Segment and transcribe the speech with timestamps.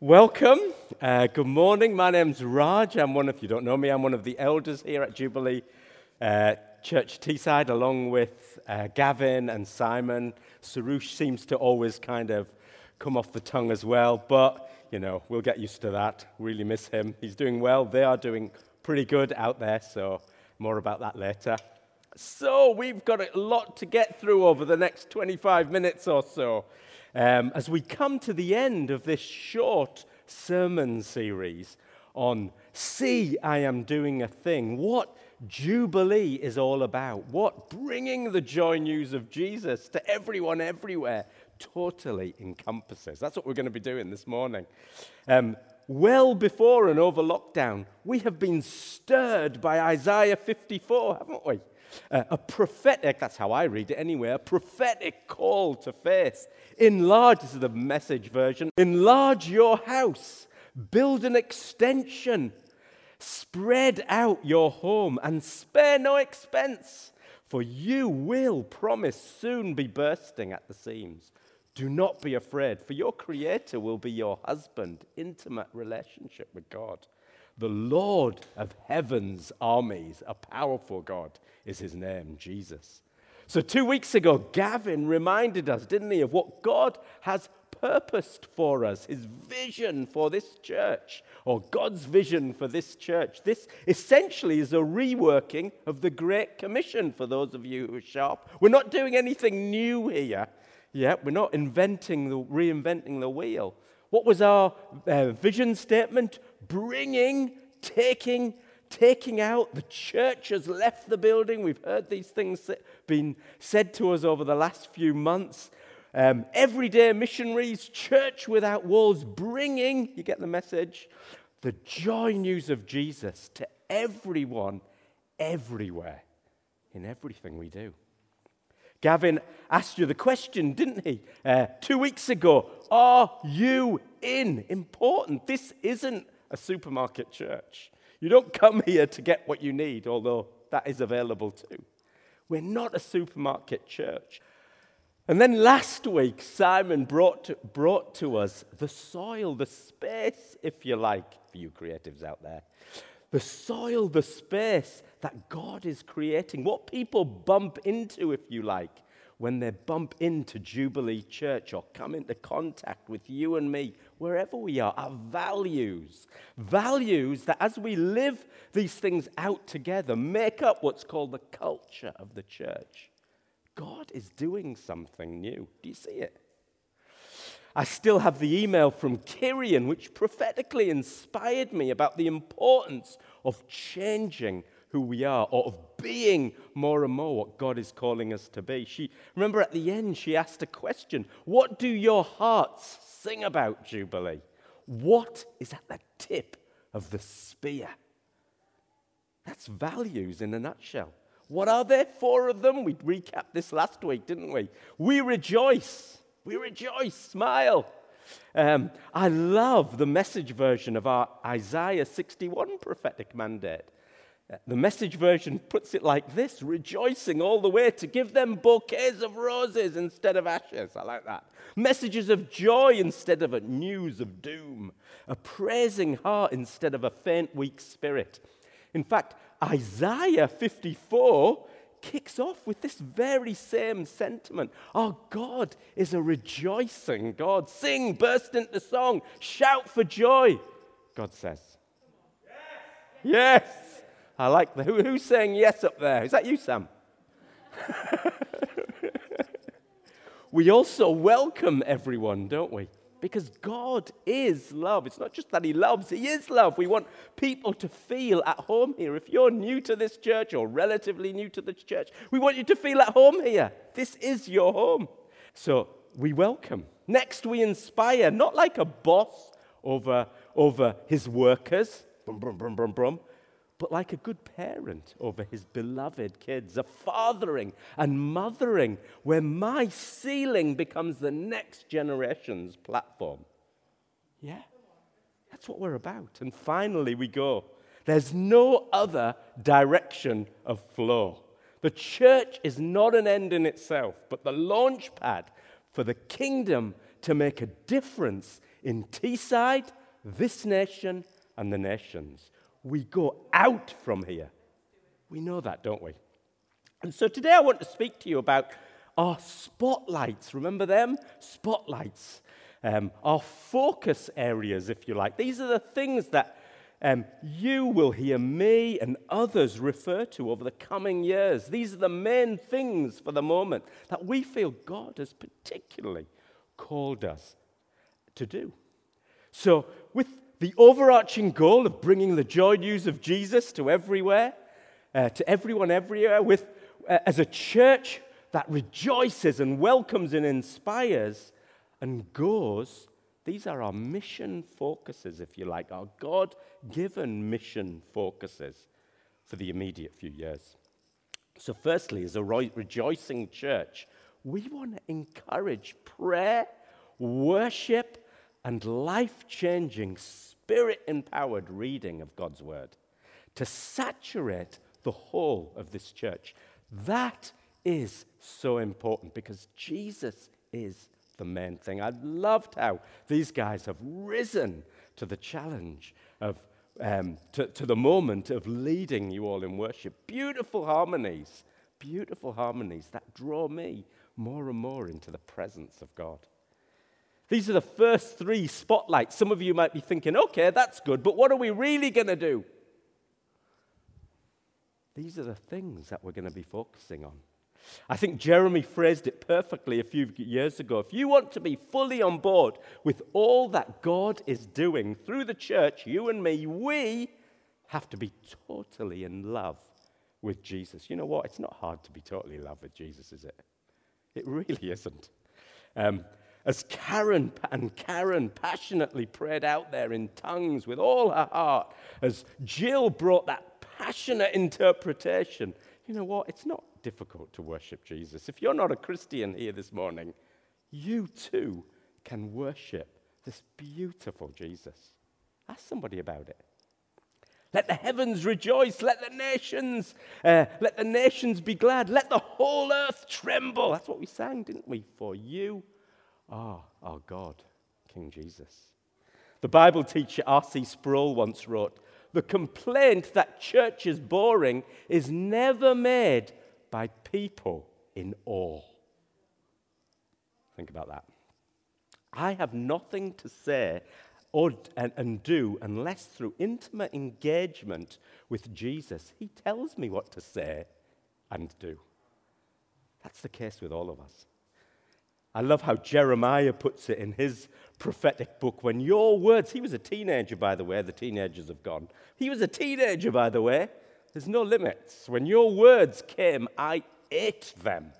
[0.00, 0.58] Welcome.
[1.00, 1.96] Uh, good morning.
[1.96, 2.96] My name's Raj.
[2.96, 5.62] I'm one if you don't know me, I'm one of the elders here at Jubilee
[6.20, 10.34] uh, Church Teesside, along with uh, Gavin and Simon.
[10.60, 12.46] Sarush seems to always kind of
[12.98, 16.26] come off the tongue as well, but, you know, we'll get used to that.
[16.38, 17.14] Really miss him.
[17.22, 17.86] He's doing well.
[17.86, 18.50] They are doing
[18.82, 20.20] pretty good out there, so
[20.58, 21.56] more about that later.
[22.16, 26.66] So, we've got a lot to get through over the next 25 minutes or so
[27.16, 31.78] um, as we come to the end of this short sermon series
[32.14, 35.16] on See, I Am Doing a Thing, what
[35.46, 41.24] Jubilee is all about, what bringing the joy news of Jesus to everyone everywhere
[41.58, 43.18] totally encompasses.
[43.18, 44.66] That's what we're going to be doing this morning.
[45.26, 45.56] Um,
[45.88, 51.60] well before and over lockdown, we have been stirred by Isaiah 54, haven't we?
[52.10, 56.46] Uh, a prophetic, that's how I read it anyway, a prophetic call to faith.
[56.78, 60.46] Enlarge, this is the message version, enlarge your house,
[60.90, 62.52] build an extension,
[63.18, 67.12] spread out your home, and spare no expense,
[67.48, 71.32] for you will, promise, soon be bursting at the seams.
[71.74, 77.06] Do not be afraid, for your Creator will be your husband, intimate relationship with God.
[77.58, 83.00] The Lord of heaven's armies, a powerful God is his name, Jesus.
[83.46, 87.48] So, two weeks ago, Gavin reminded us, didn't he, of what God has
[87.80, 93.42] purposed for us, his vision for this church, or God's vision for this church.
[93.44, 98.00] This essentially is a reworking of the Great Commission for those of you who are
[98.00, 98.48] sharp.
[98.60, 100.48] We're not doing anything new here
[100.92, 103.74] yet, we're not inventing the, reinventing the wheel.
[104.10, 104.72] What was our
[105.06, 106.38] uh, vision statement?
[106.68, 108.54] Bringing, taking,
[108.90, 109.74] taking out.
[109.74, 111.62] The church has left the building.
[111.62, 112.70] We've heard these things
[113.06, 115.70] being said to us over the last few months.
[116.14, 121.08] Um, everyday missionaries, church without walls, bringing, you get the message,
[121.60, 124.80] the joy news of Jesus to everyone,
[125.38, 126.22] everywhere,
[126.94, 127.92] in everything we do.
[129.02, 129.40] Gavin
[129.70, 131.20] asked you the question, didn't he?
[131.44, 132.70] Uh, two weeks ago.
[132.90, 134.64] Are you in?
[134.68, 135.46] Important.
[135.46, 137.90] This isn't a supermarket church.
[138.20, 141.82] You don't come here to get what you need, although that is available too.
[142.48, 144.40] We're not a supermarket church.
[145.28, 150.86] And then last week, Simon brought to, brought to us the soil, the space, if
[150.86, 152.62] you like, for you creatives out there.
[153.32, 159.02] The soil, the space that God is creating, what people bump into, if you like,
[159.38, 164.56] when they bump into Jubilee Church or come into contact with you and me, wherever
[164.56, 166.26] we are, our values.
[166.56, 172.12] Values that as we live these things out together make up what's called the culture
[172.16, 173.10] of the church.
[173.74, 175.68] God is doing something new.
[175.82, 176.40] Do you see it?
[177.74, 183.68] I still have the email from Kirian, which prophetically inspired me about the importance of
[183.68, 184.64] changing
[184.96, 188.62] who we are or of being more and more what God is calling us to
[188.62, 188.86] be.
[188.86, 193.84] She remember at the end she asked a question, what do your hearts sing about
[193.84, 194.40] Jubilee?
[194.86, 196.56] What is at the tip
[196.94, 197.90] of the spear?
[199.44, 201.12] That's values in a nutshell.
[201.48, 202.06] What are there?
[202.06, 202.82] Four of them.
[202.82, 204.70] We recapped this last week, didn't we?
[204.96, 206.18] We rejoice.
[206.46, 207.14] We rejoice.
[207.14, 207.86] Smile.
[208.54, 213.84] Um, I love the message version of our Isaiah 61 prophetic mandate.
[214.68, 219.20] The message version puts it like this rejoicing all the way to give them bouquets
[219.20, 220.94] of roses instead of ashes.
[220.94, 221.44] I like that.
[221.74, 224.92] Messages of joy instead of news of doom.
[225.26, 228.38] A praising heart instead of a faint, weak spirit.
[228.94, 231.66] In fact, Isaiah 54
[232.00, 234.70] kicks off with this very same sentiment.
[234.94, 237.68] Our God is a rejoicing God.
[237.68, 240.60] Sing, burst into song, shout for joy,
[241.16, 241.60] God says.
[243.24, 243.64] Yes.
[243.64, 243.85] yes.
[244.38, 244.84] I like the.
[244.84, 246.24] Who, who's saying yes up there?
[246.24, 246.88] Is that you, Sam?
[250.52, 252.88] we also welcome everyone, don't we?
[253.20, 255.06] Because God is love.
[255.06, 256.76] It's not just that He loves, He is love.
[256.76, 257.06] We want
[257.36, 259.16] people to feel at home here.
[259.16, 262.64] If you're new to this church or relatively new to this church, we want you
[262.64, 263.72] to feel at home here.
[263.94, 265.08] This is your home.
[265.54, 266.84] So we welcome.
[267.06, 269.52] Next, we inspire, not like a boss
[269.82, 273.20] over, over his workers, brum, brum, brum, brum, brum,
[273.78, 279.88] but like a good parent over his beloved kids, a fathering and mothering where my
[279.88, 283.44] ceiling becomes the next generation's platform.
[284.40, 284.62] Yeah,
[285.50, 286.38] that's what we're about.
[286.40, 287.64] And finally, we go.
[288.04, 291.42] There's no other direction of flow.
[291.82, 295.50] The church is not an end in itself, but the launch pad
[295.92, 299.88] for the kingdom to make a difference in Teesside,
[300.24, 301.24] this nation,
[301.56, 302.50] and the nations.
[302.86, 304.48] We go out from here.
[305.28, 306.12] We know that, don't we?
[307.02, 308.66] And so today I want to speak to you about
[309.18, 310.54] our spotlights.
[310.54, 311.18] Remember them?
[311.40, 312.42] Spotlights.
[312.84, 315.36] Um, our focus areas, if you like.
[315.36, 316.58] These are the things that
[317.02, 321.66] um, you will hear me and others refer to over the coming years.
[321.66, 326.28] These are the main things for the moment that we feel God has particularly
[326.76, 327.56] called us
[328.36, 328.72] to do.
[329.50, 334.54] So, with the overarching goal of bringing the joy news of Jesus to everywhere,
[335.14, 336.66] uh, to everyone everywhere, with,
[337.08, 338.20] uh, as a church
[338.52, 341.52] that rejoices and welcomes and inspires
[342.00, 343.08] and goes
[343.46, 346.56] these are our mission focuses, if you like, our God
[346.90, 348.88] given mission focuses
[349.46, 350.76] for the immediate few years.
[351.56, 354.08] So, firstly, as a rejoicing church,
[354.42, 356.66] we want to encourage prayer,
[357.20, 358.25] worship,
[358.66, 362.96] and life changing, spirit empowered reading of God's word
[363.54, 366.52] to saturate the whole of this church.
[366.90, 367.52] That
[367.84, 372.02] is so important because Jesus is the main thing.
[372.02, 372.98] I loved how
[373.28, 374.82] these guys have risen
[375.14, 376.56] to the challenge of,
[377.00, 380.26] um, to, to the moment of leading you all in worship.
[380.26, 381.62] Beautiful harmonies,
[382.00, 384.04] beautiful harmonies that draw me
[384.36, 386.40] more and more into the presence of God.
[387.48, 389.36] These are the first three spotlights.
[389.36, 392.26] Some of you might be thinking, okay, that's good, but what are we really going
[392.26, 392.64] to do?
[395.14, 397.32] These are the things that we're going to be focusing on.
[398.08, 400.98] I think Jeremy phrased it perfectly a few years ago.
[400.98, 405.44] If you want to be fully on board with all that God is doing through
[405.44, 407.30] the church, you and me, we
[407.88, 408.32] have to be
[408.66, 409.78] totally in love
[410.42, 411.08] with Jesus.
[411.08, 411.46] You know what?
[411.46, 413.58] It's not hard to be totally in love with Jesus, is it?
[414.34, 415.30] It really isn't.
[415.94, 416.24] Um,
[416.66, 422.44] as Karen and Karen passionately prayed out there in tongues with all her heart, as
[422.64, 425.72] Jill brought that passionate interpretation,
[426.06, 426.48] you know what?
[426.48, 428.48] It's not difficult to worship Jesus.
[428.48, 430.34] If you're not a Christian here this morning,
[430.90, 431.84] you too
[432.24, 433.08] can worship
[433.44, 435.12] this beautiful Jesus.
[435.68, 436.60] Ask somebody about it.
[437.72, 439.02] Let the heavens rejoice.
[439.02, 440.14] Let the nations,
[440.44, 442.08] uh, let the nations be glad.
[442.08, 443.92] Let the whole earth tremble.
[443.92, 445.04] That's what we sang, didn't we?
[445.16, 445.82] For you
[446.48, 447.62] are our God,
[448.08, 448.92] King Jesus.
[449.60, 450.84] The Bible teacher R.C.
[450.84, 451.98] Sproul once wrote,
[452.32, 456.52] "The complaint that church is boring is never made
[456.90, 458.80] by people in awe.
[460.74, 461.24] Think about that.
[462.32, 464.02] I have nothing to say
[464.52, 468.18] or, and, and do unless through intimate engagement
[468.48, 470.84] with Jesus, he tells me what to say
[471.50, 471.98] and do.
[473.22, 474.46] That's the case with all of us.
[475.56, 477.68] I love how Jeremiah puts it in his
[477.98, 478.84] prophetic book.
[478.84, 482.08] When your words, he was a teenager, by the way, the teenagers have gone.
[482.36, 483.88] He was a teenager, by the way.
[484.34, 485.30] There's no limits.
[485.30, 488.12] When your words came, I ate them.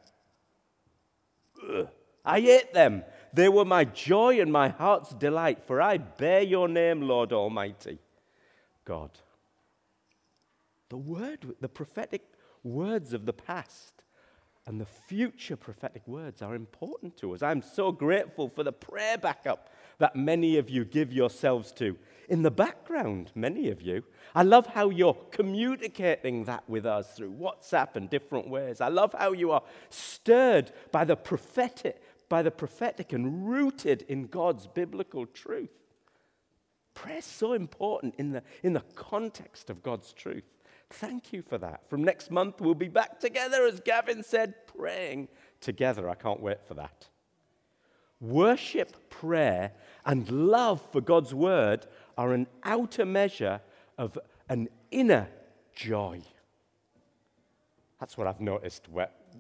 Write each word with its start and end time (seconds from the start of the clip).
Ugh. 1.71 1.89
I 2.25 2.39
ate 2.39 2.73
them. 2.73 3.05
They 3.35 3.51
were 3.51 3.67
my 3.67 3.85
joy 3.85 4.41
and 4.41 4.51
my 4.51 4.71
heart's 4.71 5.11
delight, 5.11 5.63
for 5.67 5.83
I 5.83 5.99
bear 5.99 6.41
your 6.41 6.69
name, 6.69 7.03
Lord 7.03 7.35
Almighty. 7.35 7.99
God. 8.87 9.11
The 10.89 10.97
word, 10.97 11.55
the 11.61 11.69
prophetic 11.69 12.23
words 12.63 13.13
of 13.13 13.27
the 13.27 13.35
past 13.35 13.93
and 14.67 14.81
the 14.81 14.87
future 14.87 15.57
prophetic 15.57 16.07
words 16.09 16.43
are 16.43 16.55
important 16.55 17.17
to 17.19 17.35
us. 17.35 17.43
I'm 17.43 17.63
so 17.63 17.93
grateful 17.93 18.49
for 18.49 18.65
the 18.65 18.73
prayer 18.73 19.17
backup 19.17 19.71
that 19.99 20.17
many 20.17 20.57
of 20.59 20.69
you 20.69 20.85
give 20.85 21.13
yourselves 21.13 21.71
to 21.73 21.97
in 22.29 22.43
the 22.43 22.51
background, 22.51 23.31
many 23.35 23.71
of 23.71 23.81
you. 23.81 24.03
I 24.35 24.43
love 24.43 24.67
how 24.67 24.91
you're 24.91 25.17
communicating 25.31 26.45
that 26.45 26.69
with 26.69 26.85
us 26.85 27.15
through 27.15 27.33
WhatsApp 27.33 27.95
and 27.95 28.11
different 28.11 28.49
ways. 28.49 28.81
I 28.81 28.89
love 28.89 29.15
how 29.17 29.33
you 29.33 29.53
are 29.53 29.63
stirred 29.89 30.73
by 30.91 31.05
the 31.05 31.17
prophetic, 31.17 32.03
by 32.29 32.43
the 32.43 32.51
prophetic 32.51 33.13
and 33.13 33.49
rooted 33.49 34.03
in 34.09 34.27
God's 34.27 34.67
biblical 34.67 35.27
truth. 35.27 35.71
Prayer 36.95 37.19
is 37.19 37.25
so 37.25 37.53
important 37.53 38.15
in 38.19 38.33
the, 38.33 38.43
in 38.65 38.73
the 38.73 38.85
context 38.97 39.71
of 39.71 39.83
God's 39.83 40.13
truth. 40.13 40.45
Thank 40.91 41.33
you 41.33 41.43
for 41.43 41.59
that. 41.59 41.89
From 41.91 42.05
next 42.05 42.31
month, 42.31 42.61
we'll 42.61 42.75
be 42.75 42.89
back 42.89 43.19
together, 43.19 43.67
as 43.67 43.81
Gavin 43.81 44.23
said, 44.23 44.55
praying 44.67 45.29
together. 45.61 46.09
I 46.09 46.15
can't 46.15 46.41
wait 46.41 46.65
for 46.65 46.75
that. 46.75 47.09
Worship, 48.21 49.11
prayer, 49.11 49.73
and 50.07 50.31
love 50.31 50.81
for 50.93 51.01
God's 51.01 51.35
word 51.35 51.87
are 52.17 52.33
an 52.33 52.47
outer 52.65 53.05
measure 53.05 53.61
of 53.99 54.17
an 54.49 54.69
inner 54.91 55.29
joy. 55.75 56.23
That's 58.01 58.17
what 58.17 58.27
I've 58.27 58.41
noticed 58.41 58.89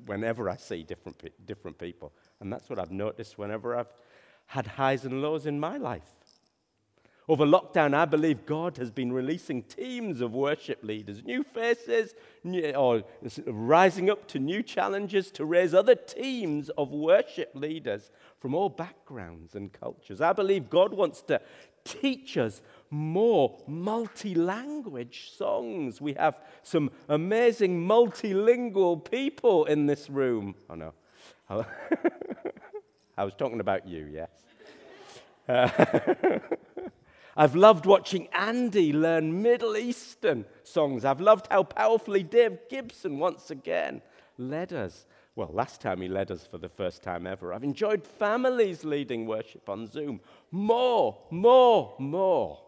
whenever 0.04 0.50
I 0.50 0.56
see 0.56 0.82
different, 0.82 1.22
different 1.46 1.78
people. 1.78 2.12
And 2.40 2.52
that's 2.52 2.68
what 2.68 2.78
I've 2.78 2.90
noticed 2.90 3.38
whenever 3.38 3.76
I've 3.76 3.92
had 4.46 4.66
highs 4.66 5.04
and 5.04 5.22
lows 5.22 5.46
in 5.46 5.58
my 5.60 5.76
life. 5.76 6.15
Over 7.28 7.44
lockdown, 7.44 7.92
I 7.92 8.04
believe 8.04 8.46
God 8.46 8.76
has 8.76 8.92
been 8.92 9.12
releasing 9.12 9.64
teams 9.64 10.20
of 10.20 10.32
worship 10.32 10.84
leaders, 10.84 11.24
new 11.24 11.42
faces, 11.42 12.14
new, 12.44 12.70
or 12.70 13.02
rising 13.46 14.08
up 14.08 14.28
to 14.28 14.38
new 14.38 14.62
challenges 14.62 15.32
to 15.32 15.44
raise 15.44 15.74
other 15.74 15.96
teams 15.96 16.68
of 16.70 16.92
worship 16.92 17.50
leaders 17.54 18.12
from 18.38 18.54
all 18.54 18.68
backgrounds 18.68 19.56
and 19.56 19.72
cultures. 19.72 20.20
I 20.20 20.32
believe 20.34 20.70
God 20.70 20.94
wants 20.94 21.20
to 21.22 21.40
teach 21.82 22.36
us 22.36 22.62
more 22.90 23.58
multi 23.66 24.36
language 24.36 25.32
songs. 25.36 26.00
We 26.00 26.12
have 26.14 26.38
some 26.62 26.92
amazing 27.08 27.84
multilingual 27.88 29.10
people 29.10 29.64
in 29.64 29.86
this 29.86 30.08
room. 30.08 30.54
Oh, 30.70 30.76
no. 30.76 30.94
I 33.18 33.24
was 33.24 33.34
talking 33.34 33.58
about 33.58 33.84
you, 33.88 34.06
yes. 34.12 34.30
Uh, 35.48 36.38
I've 37.36 37.54
loved 37.54 37.84
watching 37.84 38.28
Andy 38.32 38.92
learn 38.92 39.42
Middle 39.42 39.76
Eastern 39.76 40.46
songs. 40.62 41.04
I've 41.04 41.20
loved 41.20 41.48
how 41.50 41.64
powerfully 41.64 42.22
Dave 42.22 42.58
Gibson 42.70 43.18
once 43.18 43.50
again 43.50 44.00
led 44.38 44.72
us 44.72 45.06
Well, 45.36 45.50
last 45.52 45.82
time 45.82 46.00
he 46.00 46.08
led 46.08 46.30
us 46.30 46.46
for 46.46 46.56
the 46.56 46.70
first 46.70 47.02
time 47.02 47.26
ever. 47.26 47.52
I've 47.52 47.62
enjoyed 47.62 48.02
families 48.02 48.84
leading 48.84 49.26
worship 49.26 49.68
on 49.68 49.86
Zoom. 49.86 50.20
More, 50.50 51.18
more, 51.30 51.94
more. 51.98 52.62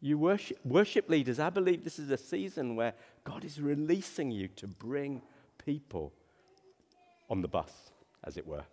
You 0.00 0.16
worship, 0.16 0.58
worship 0.64 1.10
leaders, 1.10 1.38
I 1.38 1.50
believe 1.50 1.84
this 1.84 1.98
is 1.98 2.10
a 2.10 2.16
season 2.16 2.76
where 2.76 2.94
God 3.24 3.44
is 3.44 3.60
releasing 3.60 4.30
you 4.30 4.48
to 4.56 4.66
bring 4.66 5.20
people 5.62 6.14
on 7.28 7.42
the 7.42 7.48
bus, 7.48 7.72
as 8.24 8.38
it 8.38 8.46
were. 8.46 8.64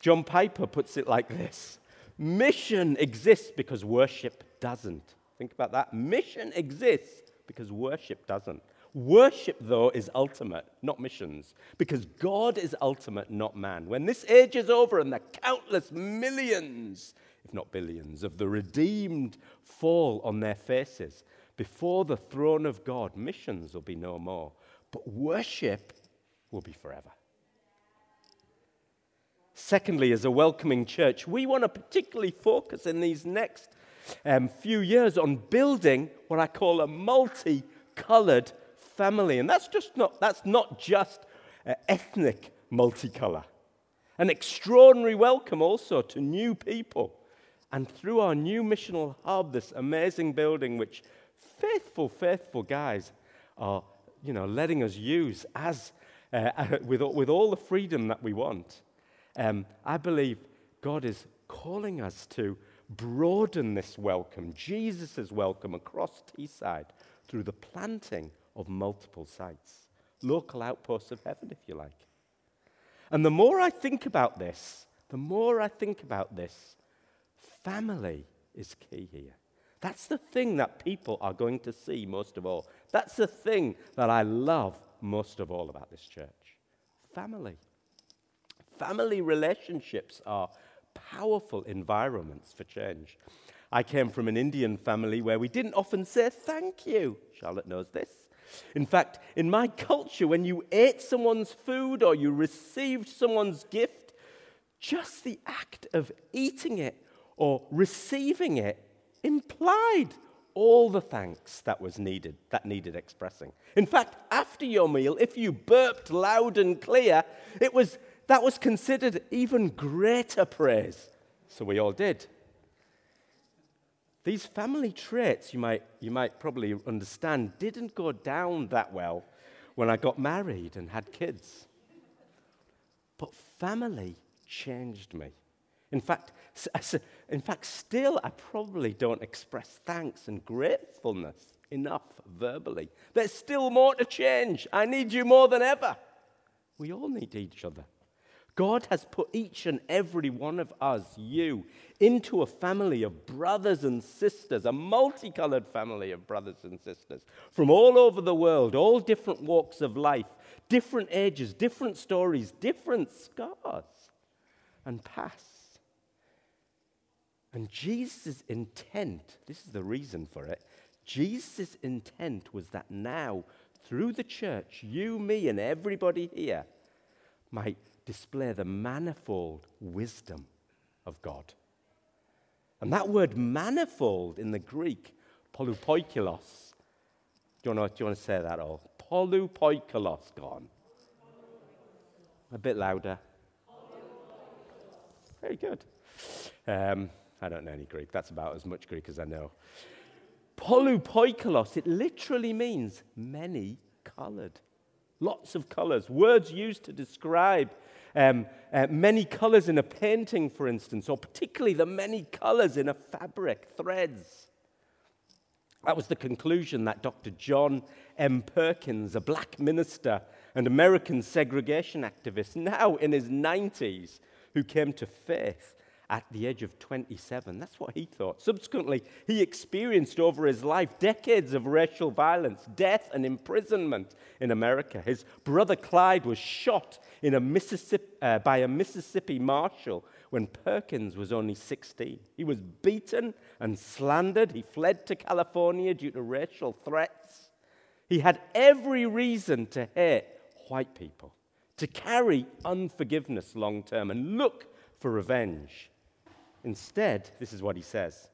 John 0.00 0.22
Piper 0.22 0.66
puts 0.68 0.96
it 0.96 1.08
like 1.08 1.28
this 1.28 1.80
Mission 2.18 2.96
exists 2.98 3.52
because 3.56 3.84
worship 3.84 4.42
doesn't. 4.60 5.14
Think 5.38 5.52
about 5.52 5.72
that. 5.72 5.94
Mission 5.94 6.52
exists 6.54 7.30
because 7.46 7.70
worship 7.70 8.26
doesn't. 8.26 8.60
Worship, 8.94 9.56
though, 9.60 9.90
is 9.90 10.10
ultimate, 10.14 10.64
not 10.82 10.98
missions, 10.98 11.54
because 11.76 12.06
God 12.06 12.58
is 12.58 12.74
ultimate, 12.80 13.30
not 13.30 13.56
man. 13.56 13.86
When 13.86 14.06
this 14.06 14.24
age 14.28 14.56
is 14.56 14.70
over 14.70 14.98
and 14.98 15.12
the 15.12 15.20
countless 15.20 15.92
millions, 15.92 17.14
if 17.44 17.54
not 17.54 17.70
billions, 17.70 18.24
of 18.24 18.38
the 18.38 18.48
redeemed 18.48 19.36
fall 19.62 20.20
on 20.24 20.40
their 20.40 20.54
faces 20.54 21.22
before 21.56 22.04
the 22.04 22.16
throne 22.16 22.66
of 22.66 22.82
God, 22.82 23.16
missions 23.16 23.74
will 23.74 23.82
be 23.82 23.94
no 23.94 24.18
more, 24.18 24.52
but 24.90 25.06
worship 25.06 25.92
will 26.50 26.62
be 26.62 26.72
forever. 26.72 27.10
Secondly, 29.60 30.12
as 30.12 30.24
a 30.24 30.30
welcoming 30.30 30.86
church, 30.86 31.26
we 31.26 31.44
want 31.44 31.64
to 31.64 31.68
particularly 31.68 32.30
focus 32.30 32.86
in 32.86 33.00
these 33.00 33.26
next 33.26 33.68
um, 34.24 34.48
few 34.48 34.78
years 34.78 35.18
on 35.18 35.34
building 35.50 36.10
what 36.28 36.38
I 36.38 36.46
call 36.46 36.80
a 36.80 36.86
multicolored 36.86 38.52
family. 38.96 39.40
And 39.40 39.50
that's 39.50 39.66
just 39.66 39.96
not, 39.96 40.20
that's 40.20 40.46
not 40.46 40.78
just 40.78 41.26
uh, 41.66 41.74
ethnic 41.88 42.52
multicolor. 42.72 43.42
An 44.16 44.30
extraordinary 44.30 45.16
welcome 45.16 45.60
also 45.60 46.02
to 46.02 46.20
new 46.20 46.54
people. 46.54 47.16
And 47.72 47.88
through 47.88 48.20
our 48.20 48.36
new 48.36 48.62
missional 48.62 49.16
hub, 49.24 49.52
this 49.52 49.72
amazing 49.74 50.34
building, 50.34 50.78
which 50.78 51.02
faithful, 51.58 52.08
faithful 52.08 52.62
guys 52.62 53.10
are, 53.58 53.82
you 54.22 54.32
know, 54.32 54.46
letting 54.46 54.84
us 54.84 54.94
use 54.94 55.44
as, 55.56 55.90
uh, 56.32 56.78
with, 56.84 57.02
with 57.02 57.28
all 57.28 57.50
the 57.50 57.56
freedom 57.56 58.06
that 58.06 58.22
we 58.22 58.32
want 58.32 58.82
um, 59.38 59.66
I 59.84 59.96
believe 59.96 60.38
God 60.80 61.04
is 61.04 61.26
calling 61.46 62.00
us 62.00 62.26
to 62.26 62.56
broaden 62.90 63.74
this 63.74 63.96
welcome, 63.96 64.52
Jesus' 64.54 65.30
welcome 65.30 65.74
across 65.74 66.22
Teesside 66.36 66.86
through 67.26 67.44
the 67.44 67.52
planting 67.52 68.30
of 68.56 68.68
multiple 68.68 69.26
sites, 69.26 69.88
local 70.22 70.62
outposts 70.62 71.12
of 71.12 71.22
heaven, 71.24 71.48
if 71.50 71.58
you 71.66 71.74
like. 71.74 72.06
And 73.10 73.24
the 73.24 73.30
more 73.30 73.60
I 73.60 73.70
think 73.70 74.06
about 74.06 74.38
this, 74.38 74.86
the 75.08 75.16
more 75.16 75.60
I 75.60 75.68
think 75.68 76.02
about 76.02 76.36
this, 76.36 76.76
family 77.64 78.26
is 78.54 78.74
key 78.74 79.08
here. 79.10 79.36
That's 79.80 80.06
the 80.06 80.18
thing 80.18 80.56
that 80.56 80.84
people 80.84 81.18
are 81.20 81.32
going 81.32 81.60
to 81.60 81.72
see 81.72 82.04
most 82.04 82.36
of 82.36 82.44
all. 82.44 82.66
That's 82.90 83.16
the 83.16 83.28
thing 83.28 83.76
that 83.94 84.10
I 84.10 84.22
love 84.22 84.78
most 85.00 85.38
of 85.38 85.50
all 85.50 85.70
about 85.70 85.90
this 85.90 86.02
church 86.02 86.28
family. 87.14 87.56
Family 88.78 89.20
relationships 89.20 90.22
are 90.26 90.48
powerful 90.94 91.62
environments 91.62 92.52
for 92.52 92.64
change. 92.64 93.18
I 93.70 93.82
came 93.82 94.08
from 94.08 94.28
an 94.28 94.36
Indian 94.36 94.76
family 94.76 95.20
where 95.20 95.38
we 95.38 95.48
didn't 95.48 95.74
often 95.74 96.04
say 96.04 96.30
thank 96.30 96.86
you. 96.86 97.18
Charlotte 97.38 97.66
knows 97.66 97.90
this. 97.92 98.08
In 98.74 98.86
fact, 98.86 99.18
in 99.36 99.50
my 99.50 99.68
culture, 99.68 100.26
when 100.26 100.44
you 100.44 100.64
ate 100.72 101.02
someone's 101.02 101.52
food 101.52 102.02
or 102.02 102.14
you 102.14 102.32
received 102.32 103.08
someone's 103.08 103.64
gift, 103.64 104.12
just 104.80 105.24
the 105.24 105.38
act 105.46 105.86
of 105.92 106.10
eating 106.32 106.78
it 106.78 106.96
or 107.36 107.62
receiving 107.70 108.56
it 108.56 108.82
implied 109.22 110.08
all 110.54 110.90
the 110.90 111.00
thanks 111.00 111.60
that 111.62 111.80
was 111.80 111.98
needed, 111.98 112.36
that 112.50 112.64
needed 112.64 112.96
expressing. 112.96 113.52
In 113.76 113.86
fact, 113.86 114.16
after 114.30 114.64
your 114.64 114.88
meal, 114.88 115.16
if 115.20 115.36
you 115.36 115.52
burped 115.52 116.10
loud 116.10 116.58
and 116.58 116.80
clear, 116.80 117.22
it 117.60 117.74
was 117.74 117.98
that 118.28 118.42
was 118.42 118.58
considered 118.58 119.22
even 119.30 119.68
greater 119.70 120.44
praise. 120.44 121.08
So 121.48 121.64
we 121.64 121.78
all 121.78 121.92
did. 121.92 122.26
These 124.24 124.44
family 124.44 124.92
traits, 124.92 125.54
you 125.54 125.58
might, 125.58 125.82
you 126.00 126.10
might 126.10 126.38
probably 126.38 126.74
understand, 126.86 127.52
didn't 127.58 127.94
go 127.94 128.12
down 128.12 128.68
that 128.68 128.92
well 128.92 129.24
when 129.74 129.88
I 129.88 129.96
got 129.96 130.18
married 130.18 130.76
and 130.76 130.90
had 130.90 131.10
kids. 131.10 131.66
But 133.16 133.32
family 133.58 134.16
changed 134.46 135.14
me. 135.14 135.28
In 135.90 136.02
fact, 136.02 136.32
in 137.30 137.40
fact, 137.40 137.64
still, 137.64 138.20
I 138.22 138.28
probably 138.28 138.92
don't 138.92 139.22
express 139.22 139.80
thanks 139.86 140.28
and 140.28 140.44
gratefulness 140.44 141.58
enough 141.70 142.02
verbally. 142.26 142.90
There's 143.14 143.32
still 143.32 143.70
more 143.70 143.94
to 143.94 144.04
change. 144.04 144.66
I 144.70 144.84
need 144.84 145.14
you 145.14 145.24
more 145.24 145.48
than 145.48 145.62
ever. 145.62 145.96
We 146.76 146.92
all 146.92 147.08
need 147.08 147.34
each 147.34 147.64
other. 147.64 147.84
God 148.58 148.88
has 148.90 149.04
put 149.04 149.28
each 149.32 149.66
and 149.66 149.78
every 149.88 150.30
one 150.30 150.58
of 150.58 150.72
us, 150.80 151.16
you, 151.16 151.64
into 152.00 152.42
a 152.42 152.46
family 152.46 153.04
of 153.04 153.24
brothers 153.24 153.84
and 153.84 154.02
sisters, 154.02 154.64
a 154.64 154.72
multicolored 154.72 155.64
family 155.68 156.10
of 156.10 156.26
brothers 156.26 156.64
and 156.64 156.80
sisters 156.80 157.22
from 157.52 157.70
all 157.70 157.96
over 157.96 158.20
the 158.20 158.34
world, 158.34 158.74
all 158.74 158.98
different 158.98 159.40
walks 159.40 159.80
of 159.80 159.96
life, 159.96 160.26
different 160.68 161.08
ages, 161.12 161.54
different 161.54 161.96
stories, 161.96 162.50
different 162.50 163.12
scars 163.12 164.10
and 164.84 165.04
past. 165.04 165.78
And 167.52 167.70
Jesus' 167.70 168.42
intent, 168.48 169.36
this 169.46 169.58
is 169.58 169.70
the 169.70 169.84
reason 169.84 170.26
for 170.32 170.44
it, 170.46 170.64
Jesus' 171.06 171.76
intent 171.80 172.52
was 172.52 172.70
that 172.70 172.90
now, 172.90 173.44
through 173.84 174.14
the 174.14 174.24
church, 174.24 174.80
you, 174.82 175.20
me, 175.20 175.48
and 175.48 175.60
everybody 175.60 176.28
here 176.34 176.64
might 177.52 177.78
display 178.08 178.54
the 178.54 178.64
manifold 178.64 179.66
wisdom 179.82 180.46
of 181.04 181.20
God. 181.20 181.52
And 182.80 182.90
that 182.90 183.10
word 183.10 183.36
manifold 183.36 184.38
in 184.38 184.50
the 184.50 184.58
Greek, 184.58 185.14
polypoikilos, 185.54 186.72
do 187.62 187.68
you 187.68 187.76
want 187.76 187.94
to, 187.94 188.16
say 188.16 188.40
that 188.40 188.60
all? 188.60 188.80
Polypoikilos, 189.12 190.34
gone. 190.34 190.68
A 192.50 192.56
bit 192.56 192.78
louder. 192.78 193.18
Very 195.42 195.56
good. 195.56 195.84
Um, 196.66 197.10
I 197.42 197.50
don't 197.50 197.66
know 197.66 197.72
any 197.72 197.84
Greek. 197.84 198.10
That's 198.10 198.30
about 198.30 198.56
as 198.56 198.64
much 198.64 198.88
Greek 198.88 199.10
as 199.10 199.18
I 199.18 199.24
know. 199.24 199.50
Polypoikilos, 200.56 201.76
it 201.76 201.86
literally 201.86 202.54
means 202.54 203.02
many 203.14 203.76
colored. 204.02 204.60
Lots 205.20 205.54
of 205.54 205.68
colors. 205.68 206.08
Words 206.08 206.50
used 206.50 206.84
to 206.84 206.92
describe 206.94 207.70
um, 208.14 208.46
uh, 208.72 208.86
many 208.90 209.24
colors 209.24 209.68
in 209.68 209.78
a 209.78 209.82
painting, 209.82 210.50
for 210.50 210.68
instance, 210.68 211.08
or 211.08 211.16
particularly 211.16 211.74
the 211.74 211.86
many 211.86 212.24
colors 212.24 212.76
in 212.76 212.88
a 212.88 212.94
fabric, 212.94 213.68
threads. 213.76 214.48
That 215.84 215.96
was 215.96 216.08
the 216.08 216.16
conclusion 216.16 216.84
that 216.84 217.02
Dr. 217.02 217.30
John 217.30 217.82
M. 218.18 218.42
Perkins, 218.42 219.14
a 219.14 219.20
black 219.20 219.58
minister 219.58 220.22
and 220.54 220.66
American 220.66 221.22
segregation 221.22 222.02
activist, 222.02 222.56
now 222.56 222.96
in 222.96 223.12
his 223.12 223.28
90s, 223.28 224.18
who 224.54 224.64
came 224.64 224.92
to 224.94 225.06
faith 225.06 225.76
at 226.10 226.24
the 226.30 226.46
age 226.46 226.62
of 226.62 226.78
27. 226.78 227.58
That's 227.58 227.78
what 227.78 227.94
he 227.94 228.06
thought. 228.06 228.40
Subsequently, 228.40 229.04
he 229.26 229.42
experienced 229.42 230.18
over 230.18 230.46
his 230.46 230.64
life 230.64 230.98
decades 230.98 231.52
of 231.52 231.66
racial 231.66 232.10
violence, 232.10 232.62
death, 232.74 233.10
and 233.12 233.26
imprisonment 233.26 234.14
in 234.40 234.50
America. 234.50 235.02
His 235.04 235.24
brother 235.44 235.76
Clyde 235.76 236.24
was 236.24 236.38
shot 236.38 236.98
in 237.20 237.34
a 237.34 237.40
Mississippi, 237.40 238.06
uh, 238.22 238.38
by 238.38 238.58
a 238.58 238.68
Mississippi 238.68 239.38
marshal 239.38 240.04
when 240.30 240.46
Perkins 240.46 241.16
was 241.16 241.30
only 241.30 241.54
16. 241.54 242.18
He 242.36 242.44
was 242.44 242.58
beaten 242.58 243.34
and 243.60 243.78
slandered. 243.78 244.52
He 244.52 244.62
fled 244.62 245.06
to 245.06 245.16
California 245.16 245.92
due 245.92 246.10
to 246.10 246.22
racial 246.22 246.72
threats. 246.72 247.50
He 248.08 248.20
had 248.20 248.40
every 248.54 249.04
reason 249.04 249.66
to 249.66 249.88
hate 249.94 250.24
white 250.68 250.94
people, 250.94 251.34
to 251.76 251.86
carry 251.86 252.46
unforgiveness 252.64 253.54
long 253.54 253.82
term, 253.82 254.10
and 254.10 254.38
look 254.38 254.66
for 254.98 255.10
revenge. 255.10 255.90
Instead, 256.68 257.30
this 257.40 257.54
is 257.54 257.62
what 257.62 257.76
he 257.76 257.82
says. 257.82 258.28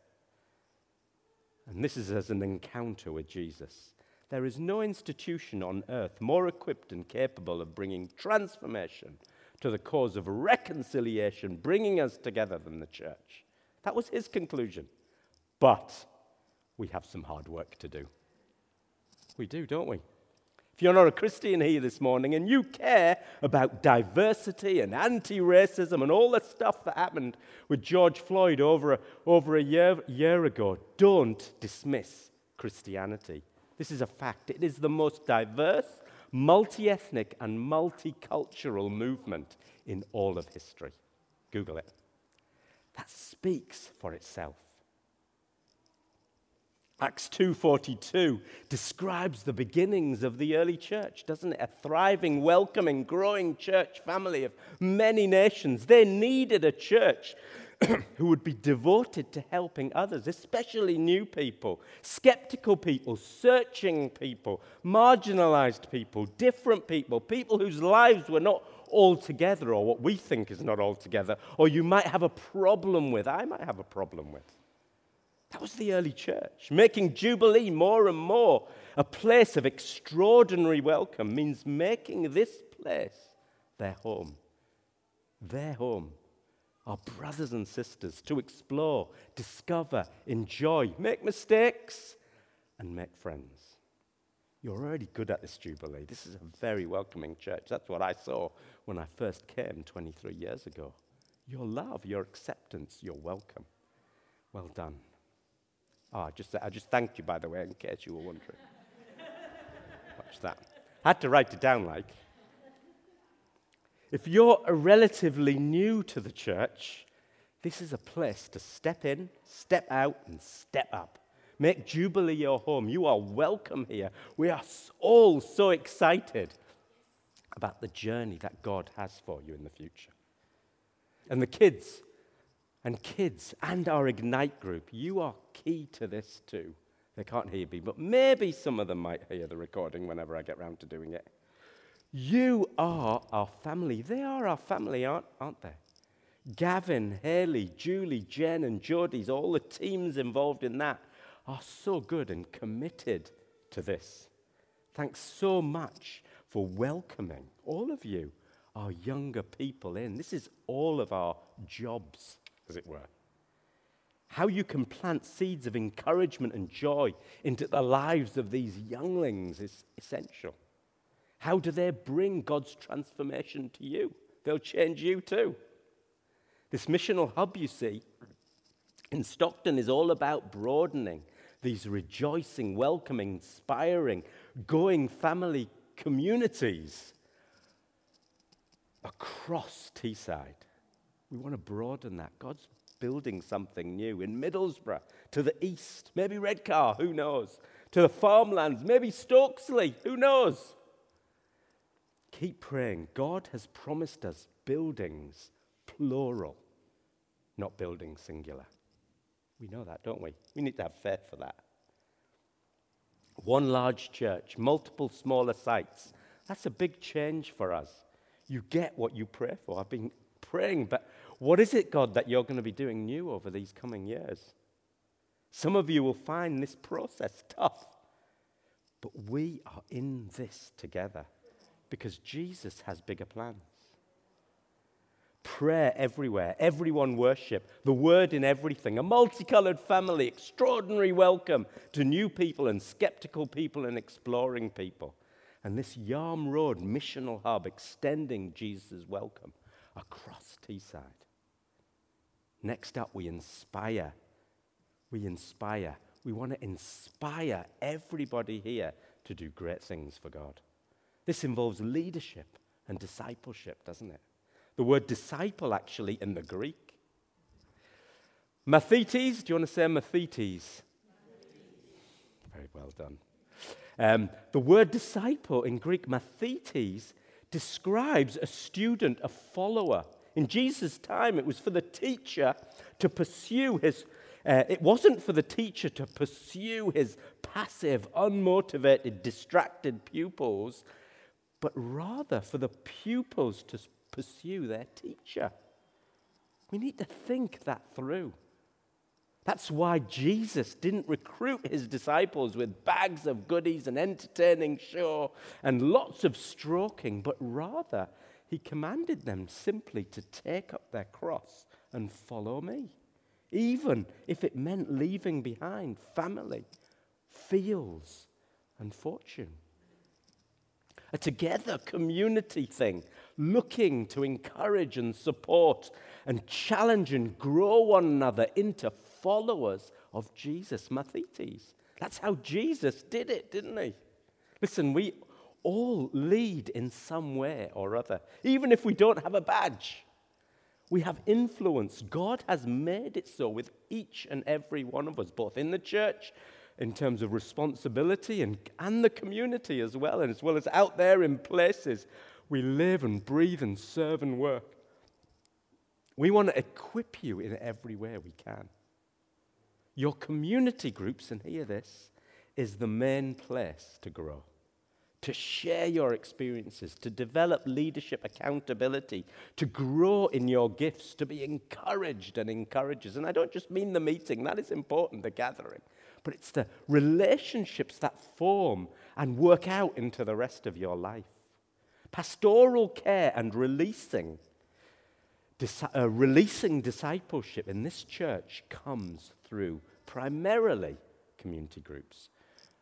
And 1.68 1.84
this 1.84 1.96
is 1.96 2.10
as 2.10 2.30
an 2.30 2.42
encounter 2.42 3.12
with 3.12 3.28
Jesus. 3.28 3.90
There 4.28 4.44
is 4.44 4.58
no 4.58 4.82
institution 4.82 5.62
on 5.62 5.84
earth 5.88 6.20
more 6.20 6.48
equipped 6.48 6.90
and 6.90 7.06
capable 7.06 7.60
of 7.60 7.76
bringing 7.76 8.10
transformation 8.16 9.18
to 9.60 9.70
the 9.70 9.78
cause 9.78 10.16
of 10.16 10.26
reconciliation, 10.26 11.58
bringing 11.58 12.00
us 12.00 12.18
together 12.18 12.58
than 12.58 12.80
the 12.80 12.88
church. 12.88 13.44
That 13.84 13.94
was 13.94 14.08
his 14.08 14.26
conclusion. 14.26 14.88
But 15.60 15.94
we 16.76 16.88
have 16.88 17.06
some 17.06 17.22
hard 17.22 17.46
work 17.46 17.76
to 17.78 17.88
do. 17.88 18.04
We 19.36 19.46
do, 19.46 19.64
don't 19.64 19.86
we? 19.86 20.00
If 20.74 20.82
you're 20.82 20.92
not 20.92 21.06
a 21.06 21.12
Christian 21.12 21.60
here 21.60 21.80
this 21.80 22.00
morning 22.00 22.34
and 22.34 22.48
you 22.48 22.64
care 22.64 23.18
about 23.42 23.80
diversity 23.80 24.80
and 24.80 24.92
anti 24.92 25.38
racism 25.38 26.02
and 26.02 26.10
all 26.10 26.32
the 26.32 26.40
stuff 26.40 26.82
that 26.82 26.98
happened 26.98 27.36
with 27.68 27.80
George 27.80 28.18
Floyd 28.18 28.60
over 28.60 28.94
a, 28.94 28.98
over 29.24 29.56
a 29.56 29.62
year, 29.62 29.98
year 30.08 30.44
ago, 30.46 30.76
don't 30.96 31.52
dismiss 31.60 32.32
Christianity. 32.56 33.44
This 33.78 33.92
is 33.92 34.00
a 34.00 34.06
fact. 34.08 34.50
It 34.50 34.64
is 34.64 34.78
the 34.78 34.88
most 34.88 35.24
diverse, 35.24 35.86
multi 36.32 36.90
ethnic, 36.90 37.36
and 37.40 37.56
multicultural 37.56 38.90
movement 38.90 39.56
in 39.86 40.02
all 40.12 40.38
of 40.38 40.48
history. 40.48 40.90
Google 41.52 41.76
it. 41.76 41.92
That 42.96 43.08
speaks 43.08 43.90
for 44.00 44.12
itself. 44.12 44.56
Acts 47.00 47.28
2:42 47.28 48.40
describes 48.68 49.42
the 49.42 49.52
beginnings 49.52 50.22
of 50.22 50.38
the 50.38 50.56
early 50.56 50.76
church, 50.76 51.26
doesn't 51.26 51.54
it? 51.54 51.60
A 51.60 51.66
thriving, 51.66 52.40
welcoming, 52.40 53.02
growing 53.02 53.56
church 53.56 54.00
family 54.06 54.44
of 54.44 54.52
many 54.78 55.26
nations. 55.26 55.86
They 55.86 56.04
needed 56.04 56.64
a 56.64 56.70
church 56.70 57.34
who 58.16 58.26
would 58.26 58.44
be 58.44 58.54
devoted 58.54 59.32
to 59.32 59.44
helping 59.50 59.92
others, 59.92 60.28
especially 60.28 60.96
new 60.96 61.26
people, 61.26 61.80
skeptical 62.02 62.76
people, 62.76 63.16
searching 63.16 64.08
people, 64.10 64.62
marginalized 64.84 65.90
people, 65.90 66.26
different 66.38 66.86
people, 66.86 67.20
people 67.20 67.58
whose 67.58 67.82
lives 67.82 68.28
were 68.28 68.38
not 68.38 68.62
all 68.88 69.16
together 69.16 69.74
or 69.74 69.84
what 69.84 70.00
we 70.00 70.14
think 70.14 70.52
is 70.52 70.62
not 70.62 70.78
all 70.78 70.94
together, 70.94 71.36
or 71.58 71.66
you 71.66 71.82
might 71.82 72.06
have 72.06 72.22
a 72.22 72.28
problem 72.28 73.10
with. 73.10 73.26
I 73.26 73.44
might 73.44 73.64
have 73.64 73.80
a 73.80 73.84
problem 73.84 74.30
with. 74.30 74.53
That 75.54 75.60
was 75.60 75.74
the 75.74 75.92
early 75.92 76.10
church. 76.10 76.72
Making 76.72 77.14
Jubilee 77.14 77.70
more 77.70 78.08
and 78.08 78.18
more 78.18 78.66
a 78.96 79.04
place 79.04 79.56
of 79.56 79.64
extraordinary 79.64 80.80
welcome 80.80 81.32
means 81.32 81.64
making 81.64 82.32
this 82.32 82.50
place 82.82 83.16
their 83.78 83.92
home. 83.92 84.34
Their 85.40 85.74
home. 85.74 86.10
Our 86.88 86.98
brothers 87.16 87.52
and 87.52 87.68
sisters 87.68 88.20
to 88.22 88.40
explore, 88.40 89.10
discover, 89.36 90.06
enjoy, 90.26 90.92
make 90.98 91.22
mistakes, 91.24 92.16
and 92.80 92.92
make 92.92 93.14
friends. 93.14 93.76
You're 94.60 94.74
already 94.74 95.08
good 95.12 95.30
at 95.30 95.40
this 95.40 95.56
Jubilee. 95.56 96.04
This 96.04 96.26
is 96.26 96.34
a 96.34 96.40
very 96.60 96.86
welcoming 96.86 97.36
church. 97.36 97.66
That's 97.68 97.88
what 97.88 98.02
I 98.02 98.14
saw 98.14 98.48
when 98.86 98.98
I 98.98 99.04
first 99.16 99.46
came 99.46 99.84
23 99.86 100.34
years 100.34 100.66
ago. 100.66 100.92
Your 101.46 101.64
love, 101.64 102.04
your 102.04 102.22
acceptance, 102.22 102.98
your 103.02 103.18
welcome. 103.18 103.66
Well 104.52 104.72
done. 104.74 104.96
Oh, 106.14 106.20
I 106.20 106.30
just, 106.30 106.54
I 106.62 106.70
just 106.70 106.88
thanked 106.90 107.18
you, 107.18 107.24
by 107.24 107.38
the 107.38 107.48
way, 107.48 107.62
in 107.62 107.74
case 107.74 107.98
you 108.04 108.14
were 108.14 108.20
wondering. 108.22 108.56
Watch 110.16 110.40
that. 110.42 110.58
I 111.04 111.08
had 111.08 111.20
to 111.22 111.28
write 111.28 111.52
it 111.52 111.60
down 111.60 111.86
like. 111.86 112.06
If 114.12 114.28
you're 114.28 114.60
relatively 114.68 115.58
new 115.58 116.04
to 116.04 116.20
the 116.20 116.30
church, 116.30 117.04
this 117.62 117.82
is 117.82 117.92
a 117.92 117.98
place 117.98 118.48
to 118.50 118.60
step 118.60 119.04
in, 119.04 119.28
step 119.44 119.90
out, 119.90 120.18
and 120.28 120.40
step 120.40 120.88
up. 120.92 121.18
Make 121.58 121.84
Jubilee 121.84 122.34
your 122.34 122.60
home. 122.60 122.88
You 122.88 123.06
are 123.06 123.18
welcome 123.18 123.86
here. 123.88 124.10
We 124.36 124.50
are 124.50 124.62
all 125.00 125.40
so 125.40 125.70
excited 125.70 126.50
about 127.56 127.80
the 127.80 127.88
journey 127.88 128.38
that 128.42 128.62
God 128.62 128.90
has 128.96 129.20
for 129.24 129.40
you 129.44 129.54
in 129.54 129.64
the 129.64 129.70
future. 129.70 130.12
And 131.28 131.42
the 131.42 131.46
kids, 131.48 132.02
and 132.84 133.02
kids 133.02 133.54
and 133.62 133.88
our 133.88 134.06
Ignite 134.06 134.60
group, 134.60 134.88
you 134.92 135.20
are 135.20 135.34
key 135.52 135.88
to 135.92 136.06
this 136.06 136.42
too. 136.46 136.74
They 137.16 137.24
can't 137.24 137.48
hear 137.48 137.66
me, 137.70 137.80
but 137.80 137.98
maybe 137.98 138.52
some 138.52 138.78
of 138.78 138.88
them 138.88 138.98
might 138.98 139.22
hear 139.30 139.46
the 139.46 139.56
recording 139.56 140.06
whenever 140.06 140.36
I 140.36 140.42
get 140.42 140.58
round 140.58 140.80
to 140.80 140.86
doing 140.86 141.12
it. 141.14 141.28
You 142.12 142.68
are 142.76 143.22
our 143.32 143.48
family. 143.62 144.02
They 144.02 144.22
are 144.22 144.46
our 144.46 144.56
family, 144.56 145.04
aren't, 145.04 145.26
aren't 145.40 145.60
they? 145.62 145.74
Gavin, 146.56 147.18
Haley, 147.22 147.70
Julie, 147.76 148.26
Jen, 148.28 148.64
and 148.64 148.82
Jodie's, 148.82 149.30
all 149.30 149.52
the 149.52 149.60
teams 149.60 150.18
involved 150.18 150.62
in 150.62 150.78
that 150.78 151.00
are 151.46 151.60
so 151.62 152.00
good 152.00 152.30
and 152.30 152.50
committed 152.52 153.30
to 153.70 153.80
this. 153.80 154.28
Thanks 154.92 155.20
so 155.20 155.62
much 155.62 156.22
for 156.48 156.66
welcoming 156.66 157.46
all 157.64 157.90
of 157.90 158.04
you, 158.04 158.30
our 158.76 158.92
younger 158.92 159.42
people, 159.42 159.96
in. 159.96 160.16
This 160.16 160.32
is 160.32 160.50
all 160.66 161.00
of 161.00 161.12
our 161.12 161.36
jobs 161.66 162.38
as 162.68 162.76
it 162.76 162.86
were. 162.86 163.08
How 164.28 164.48
you 164.48 164.64
can 164.64 164.84
plant 164.84 165.24
seeds 165.24 165.66
of 165.66 165.76
encouragement 165.76 166.54
and 166.54 166.68
joy 166.68 167.14
into 167.44 167.68
the 167.68 167.82
lives 167.82 168.36
of 168.36 168.50
these 168.50 168.76
younglings 168.78 169.60
is 169.60 169.84
essential. 169.96 170.54
How 171.38 171.58
do 171.58 171.70
they 171.70 171.90
bring 171.90 172.42
God's 172.42 172.74
transformation 172.74 173.70
to 173.74 173.84
you? 173.84 174.14
They'll 174.42 174.58
change 174.58 175.02
you 175.02 175.20
too. 175.20 175.54
This 176.70 176.86
missional 176.86 177.32
hub, 177.34 177.56
you 177.56 177.68
see, 177.68 178.02
in 179.12 179.22
Stockton 179.22 179.78
is 179.78 179.88
all 179.88 180.10
about 180.10 180.50
broadening 180.50 181.22
these 181.62 181.86
rejoicing, 181.86 182.76
welcoming, 182.76 183.34
inspiring, 183.34 184.22
going 184.66 185.08
family 185.08 185.68
communities 185.96 187.14
across 189.04 189.90
Teesside. 189.94 190.63
We 191.30 191.38
want 191.38 191.52
to 191.52 191.58
broaden 191.58 192.16
that. 192.18 192.32
God's 192.38 192.68
building 193.00 193.42
something 193.42 193.96
new 193.96 194.20
in 194.20 194.40
Middlesbrough, 194.40 195.00
to 195.32 195.42
the 195.42 195.64
east, 195.64 196.10
maybe 196.14 196.38
Redcar, 196.38 196.94
who 196.94 197.12
knows? 197.12 197.58
To 197.90 198.02
the 198.02 198.08
farmlands, 198.08 198.82
maybe 198.82 199.10
Stokesley, 199.10 199.94
who 200.04 200.16
knows? 200.16 200.74
Keep 202.30 202.60
praying. 202.60 203.08
God 203.14 203.48
has 203.52 203.66
promised 203.68 204.24
us 204.24 204.48
buildings, 204.64 205.50
plural, 205.86 206.56
not 207.56 207.76
buildings, 207.76 208.20
singular. 208.20 208.66
We 209.60 209.68
know 209.68 209.84
that, 209.84 210.02
don't 210.02 210.20
we? 210.20 210.34
We 210.54 210.62
need 210.62 210.76
to 210.78 210.84
have 210.84 210.94
faith 210.94 211.28
for 211.28 211.36
that. 211.36 211.56
One 213.36 213.70
large 213.70 214.10
church, 214.12 214.56
multiple 214.56 215.08
smaller 215.08 215.52
sites. 215.52 216.12
That's 216.48 216.66
a 216.66 216.70
big 216.70 217.00
change 217.00 217.52
for 217.56 217.72
us. 217.72 217.90
You 218.46 218.62
get 218.70 218.92
what 218.96 219.14
you 219.14 219.26
pray 219.26 219.56
for. 219.64 219.78
I've 219.78 219.88
been 219.88 220.10
praying, 220.54 220.86
but 220.86 221.10
what 221.40 221.58
is 221.58 221.74
it, 221.74 221.90
God, 221.90 222.14
that 222.14 222.28
you're 222.28 222.44
going 222.44 222.58
to 222.58 222.62
be 222.62 222.70
doing 222.70 223.04
new 223.04 223.32
over 223.32 223.50
these 223.50 223.72
coming 223.72 224.06
years? 224.06 224.54
Some 225.50 225.74
of 225.74 225.90
you 225.90 226.04
will 226.04 226.14
find 226.14 226.62
this 226.62 226.76
process 226.76 227.42
tough, 227.48 227.84
but 229.00 229.10
we 229.28 229.62
are 229.66 229.82
in 229.90 230.30
this 230.36 230.70
together 230.76 231.26
because 231.90 232.18
Jesus 232.18 232.82
has 232.82 233.00
bigger 233.00 233.24
plans. 233.24 233.64
Prayer 235.42 235.92
everywhere, 235.96 236.54
everyone 236.60 237.16
worship, 237.16 237.68
the 237.84 237.92
word 237.92 238.32
in 238.32 238.44
everything, 238.44 238.96
a 238.96 239.02
multicolored 239.02 239.80
family, 239.80 240.28
extraordinary 240.28 241.10
welcome 241.10 241.66
to 241.90 242.04
new 242.04 242.28
people 242.28 242.68
and 242.68 242.80
skeptical 242.80 243.48
people 243.48 243.86
and 243.86 243.98
exploring 243.98 244.70
people. 244.70 245.16
And 245.64 245.76
this 245.76 245.96
Yarm 245.96 246.52
Road 246.52 246.78
missional 246.78 247.42
hub 247.42 247.66
extending 247.66 248.52
Jesus' 248.54 249.04
welcome 249.08 249.52
across 249.96 250.58
Teesside. 250.66 251.02
Next 252.62 252.96
up, 252.96 253.10
we 253.12 253.28
inspire. 253.28 254.14
We 255.10 255.26
inspire. 255.26 255.96
We 256.24 256.32
want 256.32 256.52
to 256.52 256.64
inspire 256.64 257.66
everybody 257.82 258.58
here 258.58 258.92
to 259.24 259.34
do 259.34 259.50
great 259.50 259.82
things 259.82 260.18
for 260.18 260.30
God. 260.30 260.60
This 261.26 261.44
involves 261.44 261.80
leadership 261.80 262.58
and 262.88 262.98
discipleship, 262.98 263.84
doesn't 263.84 264.10
it? 264.10 264.20
The 264.76 264.82
word 264.82 265.06
disciple, 265.06 265.74
actually, 265.74 266.18
in 266.20 266.34
the 266.34 266.42
Greek. 266.42 266.94
Mathetes, 268.66 269.44
do 269.44 269.52
you 269.52 269.54
want 269.56 269.68
to 269.68 269.72
say 269.72 269.82
mathetes? 269.82 270.82
Very 272.52 272.68
well 272.72 272.92
done. 272.96 273.18
Um, 273.98 274.30
the 274.52 274.58
word 274.58 274.90
disciple 274.90 275.62
in 275.62 275.78
Greek, 275.78 276.08
mathetes, 276.08 277.12
describes 277.54 278.36
a 278.42 278.46
student, 278.48 279.20
a 279.22 279.28
follower, 279.28 280.04
in 280.34 280.48
Jesus' 280.48 280.98
time, 280.98 281.38
it 281.38 281.46
was 281.46 281.60
for 281.60 281.70
the 281.70 281.80
teacher 281.80 282.54
to 282.98 283.08
pursue 283.08 283.78
his, 283.78 284.04
uh, 284.44 284.64
it 284.68 284.82
wasn't 284.82 285.22
for 285.22 285.32
the 285.32 285.44
teacher 285.44 285.88
to 285.90 286.06
pursue 286.06 286.90
his 286.90 287.16
passive, 287.42 288.12
unmotivated, 288.14 289.22
distracted 289.22 290.04
pupils, 290.04 290.84
but 291.60 291.72
rather 291.76 292.40
for 292.40 292.58
the 292.58 292.68
pupils 292.68 293.62
to 293.62 293.78
pursue 294.10 294.66
their 294.66 294.86
teacher. 294.96 295.52
We 296.72 296.78
need 296.78 296.98
to 296.98 297.04
think 297.04 297.60
that 297.64 297.82
through. 297.94 298.32
That's 299.44 299.70
why 299.70 299.98
Jesus 299.98 300.74
didn't 300.74 301.06
recruit 301.06 301.66
his 301.70 301.86
disciples 301.86 302.56
with 302.56 302.84
bags 302.84 303.26
of 303.26 303.46
goodies 303.46 303.86
and 303.86 303.98
entertaining 303.98 304.78
show 304.78 305.32
and 305.62 305.82
lots 305.82 306.24
of 306.24 306.36
stroking, 306.36 307.20
but 307.20 307.36
rather 307.38 308.08
he 308.46 308.58
commanded 308.58 309.22
them 309.22 309.48
simply 309.48 310.04
to 310.04 310.22
take 310.22 310.72
up 310.72 310.90
their 310.92 311.04
cross 311.04 311.66
and 311.92 312.10
follow 312.10 312.62
me, 312.62 312.90
even 313.52 314.06
if 314.26 314.44
it 314.44 314.56
meant 314.56 314.90
leaving 314.90 315.42
behind 315.42 315.98
family, 316.14 316.64
fields, 317.30 318.26
and 318.78 318.94
fortune. 318.94 319.52
a 321.12 321.18
together 321.18 321.78
community 321.78 322.66
thing, 322.66 323.04
looking 323.36 324.06
to 324.06 324.24
encourage 324.24 324.96
and 324.96 325.14
support 325.14 325.90
and 326.26 326.46
challenge 326.46 327.12
and 327.12 327.38
grow 327.38 327.80
one 327.80 328.04
another 328.04 328.48
into 328.56 328.90
followers 329.24 329.90
of 330.12 330.32
Jesus. 330.34 330.90
Mathetes. 330.90 331.72
That's 331.98 332.18
how 332.18 332.34
Jesus 332.36 333.02
did 333.04 333.30
it, 333.30 333.50
didn't 333.50 333.78
he? 333.78 333.94
Listen, 334.60 334.92
we 334.92 335.14
all 335.62 336.10
lead 336.12 336.68
in 336.68 336.90
some 336.90 337.36
way 337.36 337.70
or 337.72 337.96
other, 337.96 338.20
even 338.42 338.70
if 338.70 338.84
we 338.84 338.92
don't 338.92 339.22
have 339.22 339.34
a 339.34 339.40
badge. 339.40 340.04
We 340.90 341.00
have 341.00 341.22
influence. 341.24 342.02
God 342.02 342.44
has 342.46 342.66
made 342.66 343.16
it 343.16 343.26
so 343.26 343.48
with 343.48 343.70
each 343.88 344.26
and 344.30 344.44
every 344.46 344.84
one 344.84 345.08
of 345.08 345.18
us, 345.18 345.30
both 345.30 345.56
in 345.56 345.70
the 345.70 345.78
church, 345.78 346.32
in 346.78 346.92
terms 346.92 347.22
of 347.22 347.32
responsibility, 347.32 348.42
and, 348.42 348.58
and 348.78 349.02
the 349.02 349.10
community 349.10 349.80
as 349.80 349.96
well, 349.96 350.20
and 350.20 350.30
as 350.30 350.42
well 350.42 350.58
as 350.58 350.68
out 350.72 350.98
there 350.98 351.22
in 351.22 351.38
places 351.38 352.06
we 352.50 352.60
live 352.60 353.04
and 353.04 353.24
breathe 353.24 353.62
and 353.62 353.78
serve 353.78 354.22
and 354.22 354.38
work. 354.38 354.64
We 356.16 356.30
want 356.30 356.48
to 356.48 356.58
equip 356.58 357.22
you 357.22 357.40
in 357.40 357.56
every 357.58 357.96
way 357.96 358.18
we 358.18 358.32
can. 358.32 358.68
Your 359.94 360.14
community 360.14 360.90
groups, 360.90 361.30
and 361.30 361.42
hear 361.42 361.64
this, 361.64 362.10
is 362.56 362.76
the 362.76 362.86
main 362.86 363.34
place 363.34 363.98
to 364.02 364.10
grow 364.10 364.42
to 365.24 365.32
share 365.32 365.86
your 365.86 366.12
experiences, 366.12 366.94
to 366.96 367.08
develop 367.08 367.62
leadership 367.64 368.22
accountability, 368.26 369.24
to 369.56 369.64
grow 369.64 370.26
in 370.26 370.48
your 370.48 370.68
gifts, 370.68 371.14
to 371.14 371.24
be 371.24 371.42
encouraged 371.42 372.36
and 372.36 372.50
encouragers. 372.50 373.16
And 373.16 373.24
I 373.26 373.32
don't 373.32 373.50
just 373.50 373.70
mean 373.70 373.94
the 373.94 374.00
meeting, 374.00 374.44
that 374.44 374.58
is 374.58 374.70
important, 374.70 375.22
the 375.22 375.30
gathering, 375.30 375.80
but 376.24 376.34
it's 376.34 376.50
the 376.50 376.66
relationships 376.88 377.96
that 378.00 378.20
form 378.36 378.86
and 379.16 379.38
work 379.38 379.66
out 379.66 379.96
into 379.96 380.26
the 380.26 380.36
rest 380.36 380.66
of 380.66 380.76
your 380.76 380.94
life. 380.94 381.24
Pastoral 382.10 382.90
care 382.90 383.32
and 383.34 383.54
releasing, 383.54 384.38
uh, 385.96 386.10
releasing 386.10 386.82
discipleship 386.82 387.66
in 387.66 387.82
this 387.82 388.04
church 388.04 388.62
comes 388.68 389.32
through 389.54 389.80
primarily 390.04 390.96
community 391.38 391.80
groups. 391.80 392.28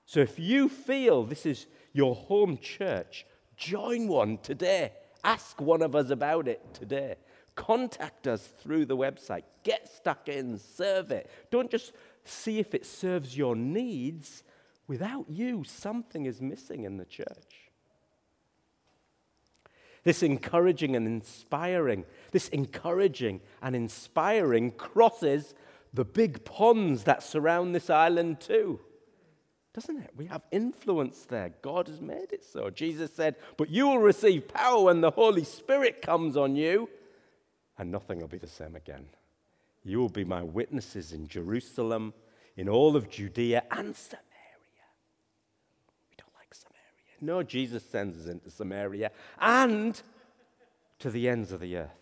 So 0.07 0.21
if 0.21 0.39
you 0.39 0.71
feel 0.71 1.23
this 1.23 1.45
is 1.45 1.67
your 1.93 2.15
home 2.15 2.57
church, 2.57 3.27
join 3.59 4.09
one 4.09 4.39
today. 4.39 4.93
Ask 5.23 5.61
one 5.61 5.83
of 5.83 5.95
us 5.95 6.09
about 6.09 6.49
it 6.49 6.63
today. 6.73 7.17
Contact 7.57 8.27
us 8.27 8.49
through 8.63 8.87
the 8.87 8.97
website. 8.97 9.43
Get 9.65 9.87
stuck 9.87 10.31
in, 10.31 10.59
serve 10.59 11.11
it. 11.11 11.31
Don't 11.51 11.71
just 11.71 11.93
see 12.25 12.59
if 12.59 12.75
it 12.75 12.87
serves 12.87 13.37
your 13.37 13.55
needs. 13.55 14.43
Without 14.89 15.29
you, 15.29 15.65
something 15.65 16.25
is 16.25 16.41
missing 16.41 16.85
in 16.85 16.97
the 16.97 17.05
church. 17.05 17.71
This 20.05 20.23
encouraging 20.23 20.97
and 20.97 21.07
inspiring, 21.07 22.07
this 22.31 22.49
encouraging 22.49 23.43
and 23.61 23.77
inspiring 23.77 24.71
crosses 24.71 25.55
the 25.93 26.05
big 26.05 26.45
ponds 26.45 27.05
that 27.05 27.23
surround 27.23 27.75
this 27.75 27.91
island 27.91 28.41
too 28.41 28.81
doesn't 29.75 30.03
it? 30.03 30.11
We 30.17 30.27
have 30.27 30.43
influence 30.51 31.25
there. 31.25 31.55
God 31.63 31.89
has 31.89 32.01
made 32.01 32.33
it 32.33 32.45
so. 32.45 32.69
Jesus 32.69 33.15
said, 33.15 33.37
But 33.57 33.71
you 33.71 33.89
will 33.89 33.99
receive 33.99 34.49
power 34.49 34.85
when 34.85 35.01
the 35.01 35.11
Holy 35.11 35.45
Spirit 35.45 36.03
comes 36.03 36.37
on 36.37 36.57
you, 36.57 36.91
and 37.79 37.91
nothing 37.91 38.21
will 38.21 38.29
be 38.29 38.39
the 38.39 38.47
same 38.47 38.77
again. 38.77 39.07
You 39.83 39.99
will 39.99 40.11
be 40.11 40.25
my 40.25 40.43
witnesses 40.43 41.13
in 41.13 41.27
Jerusalem, 41.27 42.13
in 42.57 42.69
all 42.69 42.97
of 42.97 43.09
Judea 43.09 43.63
and 43.71 43.97
Samaria. 43.97 44.29
We 46.11 46.17
don't 46.19 46.35
like 46.39 46.55
Samaria. 46.55 47.17
No, 47.23 47.43
Jesus 47.43 47.83
sends 47.83 48.19
us 48.19 48.27
into 48.27 48.51
Samaria 48.51 49.11
and 49.41 50.01
to 50.99 51.11
the 51.11 51.31
ends 51.31 51.51
of 51.51 51.61
the 51.61 51.79
earth. 51.79 52.02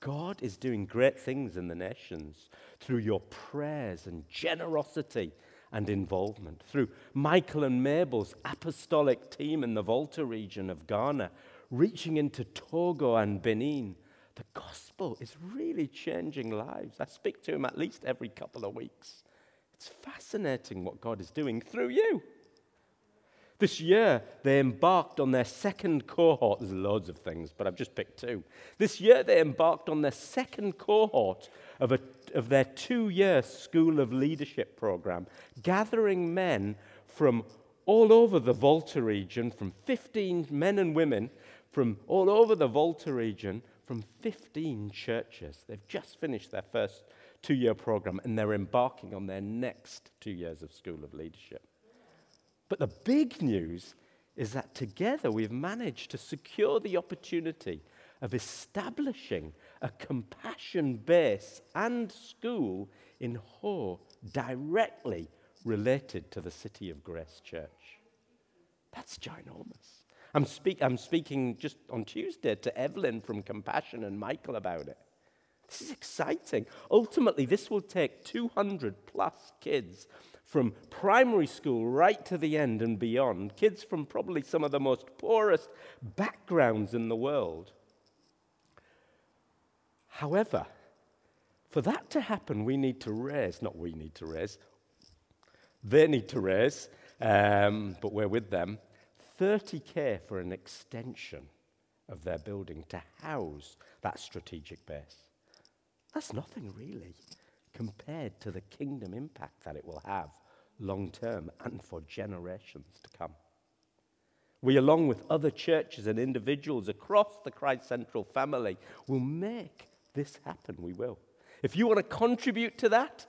God 0.00 0.42
is 0.42 0.56
doing 0.56 0.86
great 0.86 1.18
things 1.18 1.56
in 1.56 1.68
the 1.68 1.74
nations 1.74 2.48
through 2.80 2.98
your 2.98 3.20
prayers 3.20 4.06
and 4.06 4.26
generosity 4.28 5.32
and 5.72 5.88
involvement. 5.88 6.62
Through 6.66 6.88
Michael 7.12 7.64
and 7.64 7.82
Mabel's 7.82 8.34
apostolic 8.44 9.30
team 9.30 9.62
in 9.62 9.74
the 9.74 9.82
Volta 9.82 10.24
region 10.24 10.70
of 10.70 10.86
Ghana, 10.86 11.30
reaching 11.70 12.16
into 12.16 12.44
Togo 12.44 13.16
and 13.16 13.42
Benin, 13.42 13.94
the 14.36 14.44
gospel 14.54 15.18
is 15.20 15.36
really 15.52 15.86
changing 15.86 16.50
lives. 16.50 16.96
I 16.98 17.04
speak 17.04 17.42
to 17.42 17.54
him 17.54 17.64
at 17.64 17.76
least 17.76 18.04
every 18.04 18.30
couple 18.30 18.64
of 18.64 18.74
weeks. 18.74 19.22
It's 19.74 19.88
fascinating 19.88 20.84
what 20.84 21.00
God 21.00 21.20
is 21.20 21.30
doing 21.30 21.60
through 21.60 21.88
you. 21.88 22.22
This 23.60 23.80
year, 23.80 24.22
they 24.42 24.58
embarked 24.58 25.20
on 25.20 25.30
their 25.30 25.44
second 25.44 26.06
cohort. 26.06 26.60
There's 26.60 26.72
loads 26.72 27.08
of 27.08 27.18
things, 27.18 27.52
but 27.56 27.66
I've 27.66 27.76
just 27.76 27.94
picked 27.94 28.18
two. 28.18 28.42
This 28.78 29.00
year, 29.00 29.22
they 29.22 29.40
embarked 29.40 29.88
on 29.88 30.02
their 30.02 30.10
second 30.10 30.78
cohort 30.78 31.48
of, 31.78 31.92
a, 31.92 32.00
of 32.34 32.48
their 32.48 32.64
two 32.64 33.08
year 33.10 33.42
School 33.42 34.00
of 34.00 34.12
Leadership 34.12 34.76
program, 34.76 35.26
gathering 35.62 36.34
men 36.34 36.74
from 37.06 37.44
all 37.86 38.12
over 38.12 38.40
the 38.40 38.52
Volta 38.52 39.02
region, 39.02 39.50
from 39.50 39.72
15 39.84 40.48
men 40.50 40.78
and 40.78 40.94
women 40.94 41.30
from 41.70 41.98
all 42.06 42.28
over 42.28 42.54
the 42.54 42.66
Volta 42.66 43.12
region, 43.12 43.62
from 43.86 44.04
15 44.20 44.90
churches. 44.90 45.64
They've 45.68 45.86
just 45.88 46.20
finished 46.20 46.50
their 46.50 46.62
first 46.62 47.04
two 47.42 47.54
year 47.54 47.74
program 47.74 48.20
and 48.24 48.38
they're 48.38 48.54
embarking 48.54 49.14
on 49.14 49.26
their 49.26 49.40
next 49.40 50.10
two 50.20 50.30
years 50.30 50.62
of 50.62 50.72
School 50.72 51.04
of 51.04 51.14
Leadership. 51.14 51.62
But 52.70 52.78
the 52.78 52.86
big 52.86 53.42
news 53.42 53.96
is 54.36 54.52
that 54.52 54.74
together 54.74 55.30
we've 55.30 55.50
managed 55.50 56.12
to 56.12 56.18
secure 56.18 56.80
the 56.80 56.96
opportunity 56.96 57.82
of 58.22 58.32
establishing 58.32 59.52
a 59.82 59.90
compassion 59.90 60.96
base 60.96 61.60
and 61.74 62.10
school 62.10 62.88
in 63.18 63.34
Ho 63.34 64.00
directly 64.32 65.28
related 65.64 66.30
to 66.30 66.40
the 66.40 66.50
City 66.50 66.90
of 66.90 67.02
Grace 67.02 67.42
Church. 67.44 67.98
That's 68.94 69.18
ginormous. 69.18 70.04
I'm, 70.32 70.46
speak, 70.46 70.80
I'm 70.80 70.96
speaking 70.96 71.56
just 71.58 71.76
on 71.90 72.04
Tuesday 72.04 72.54
to 72.54 72.78
Evelyn 72.78 73.20
from 73.20 73.42
Compassion 73.42 74.04
and 74.04 74.18
Michael 74.18 74.54
about 74.54 74.86
it. 74.86 74.98
This 75.66 75.82
is 75.82 75.90
exciting. 75.90 76.66
Ultimately, 76.90 77.46
this 77.46 77.68
will 77.68 77.80
take 77.80 78.24
200 78.24 79.06
plus 79.06 79.52
kids 79.60 80.06
from 80.50 80.74
primary 80.90 81.46
school 81.46 81.86
right 81.86 82.26
to 82.26 82.36
the 82.36 82.58
end 82.58 82.82
and 82.82 82.98
beyond, 82.98 83.54
kids 83.54 83.84
from 83.84 84.04
probably 84.04 84.42
some 84.42 84.64
of 84.64 84.72
the 84.72 84.80
most 84.80 85.06
poorest 85.16 85.70
backgrounds 86.02 86.92
in 86.92 87.08
the 87.08 87.14
world. 87.14 87.70
However, 90.08 90.66
for 91.68 91.80
that 91.82 92.10
to 92.10 92.20
happen, 92.20 92.64
we 92.64 92.76
need 92.76 93.00
to 93.02 93.12
raise, 93.12 93.62
not 93.62 93.78
we 93.78 93.92
need 93.92 94.16
to 94.16 94.26
raise, 94.26 94.58
they 95.84 96.08
need 96.08 96.28
to 96.30 96.40
raise, 96.40 96.88
um, 97.20 97.96
but 98.02 98.12
we're 98.12 98.26
with 98.26 98.50
them, 98.50 98.80
30k 99.40 100.18
for 100.26 100.40
an 100.40 100.50
extension 100.50 101.44
of 102.08 102.24
their 102.24 102.38
building 102.38 102.84
to 102.88 103.00
house 103.22 103.76
that 104.02 104.18
strategic 104.18 104.84
base. 104.84 105.28
That's 106.12 106.32
nothing 106.32 106.74
really 106.76 107.14
compared 107.72 108.40
to 108.40 108.50
the 108.50 108.62
kingdom 108.62 109.14
impact 109.14 109.62
that 109.62 109.76
it 109.76 109.84
will 109.84 110.02
have 110.04 110.30
long 110.80 111.10
term 111.10 111.50
and 111.64 111.82
for 111.82 112.00
generations 112.02 113.00
to 113.02 113.18
come. 113.18 113.32
We, 114.62 114.76
along 114.76 115.08
with 115.08 115.24
other 115.30 115.50
churches 115.50 116.06
and 116.06 116.18
individuals 116.18 116.88
across 116.88 117.38
the 117.44 117.50
Christ 117.50 117.88
Central 117.88 118.24
family, 118.24 118.76
will 119.06 119.20
make 119.20 119.88
this 120.14 120.38
happen. 120.44 120.76
We 120.78 120.92
will. 120.92 121.18
If 121.62 121.76
you 121.76 121.86
want 121.86 121.98
to 121.98 122.02
contribute 122.02 122.76
to 122.78 122.88
that, 122.90 123.26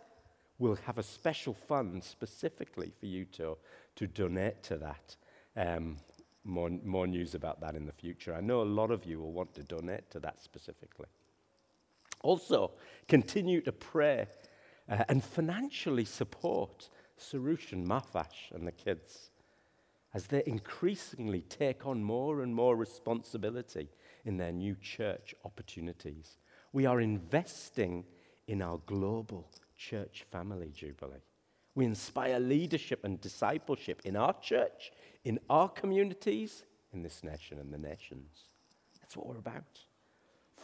we'll 0.60 0.78
have 0.86 0.98
a 0.98 1.04
special 1.04 1.54
fund 1.54 2.04
specifically 2.04 2.92
for 3.00 3.06
you 3.06 3.26
to, 3.26 3.58
to 3.96 4.08
donate 4.08 4.64
to 4.64 4.78
that. 4.78 5.16
Um, 5.56 5.98
more, 6.44 6.70
more 6.84 7.08
news 7.08 7.36
about 7.36 7.62
that 7.62 7.76
in 7.76 7.86
the 7.86 7.92
future. 7.92 8.34
I 8.34 8.42
know 8.42 8.62
a 8.62 8.64
lot 8.64 8.92
of 8.92 9.06
you 9.06 9.20
will 9.20 9.32
want 9.32 9.54
to 9.56 9.64
donate 9.64 10.10
to 10.12 10.20
that 10.22 10.42
specifically. 10.42 11.08
Also, 12.24 12.72
continue 13.08 13.62
to 13.62 13.72
pray 13.72 14.28
uh, 14.90 15.04
and 15.10 15.24
financially 15.24 16.06
support 16.06 16.90
Sarush 17.22 17.72
and 17.72 17.88
Mafash 17.88 18.52
and 18.52 18.68
the 18.68 18.72
kids 18.72 19.30
as 20.14 20.28
they 20.28 20.44
increasingly 20.46 21.42
take 21.42 21.86
on 21.86 22.04
more 22.04 22.42
and 22.42 22.54
more 22.54 22.76
responsibility 22.76 23.90
in 24.26 24.38
their 24.38 24.52
new 24.52 24.76
church 24.76 25.34
opportunities. 25.46 26.38
We 26.74 26.86
are 26.86 27.00
investing 27.00 28.06
in 28.48 28.62
our 28.62 28.80
global 28.86 29.50
church 29.78 30.26
family, 30.32 30.72
Jubilee. 30.74 31.24
We 31.76 31.86
inspire 31.86 32.40
leadership 32.40 33.06
and 33.06 33.22
discipleship 33.22 34.02
in 34.04 34.18
our 34.18 34.36
church, 34.42 34.92
in 35.24 35.40
our 35.50 35.70
communities, 35.70 36.64
in 36.94 37.04
this 37.04 37.24
nation 37.24 37.60
and 37.60 37.74
the 37.74 37.78
nations. 37.78 38.50
That's 39.00 39.16
what 39.16 39.28
we're 39.28 39.38
about. 39.38 39.80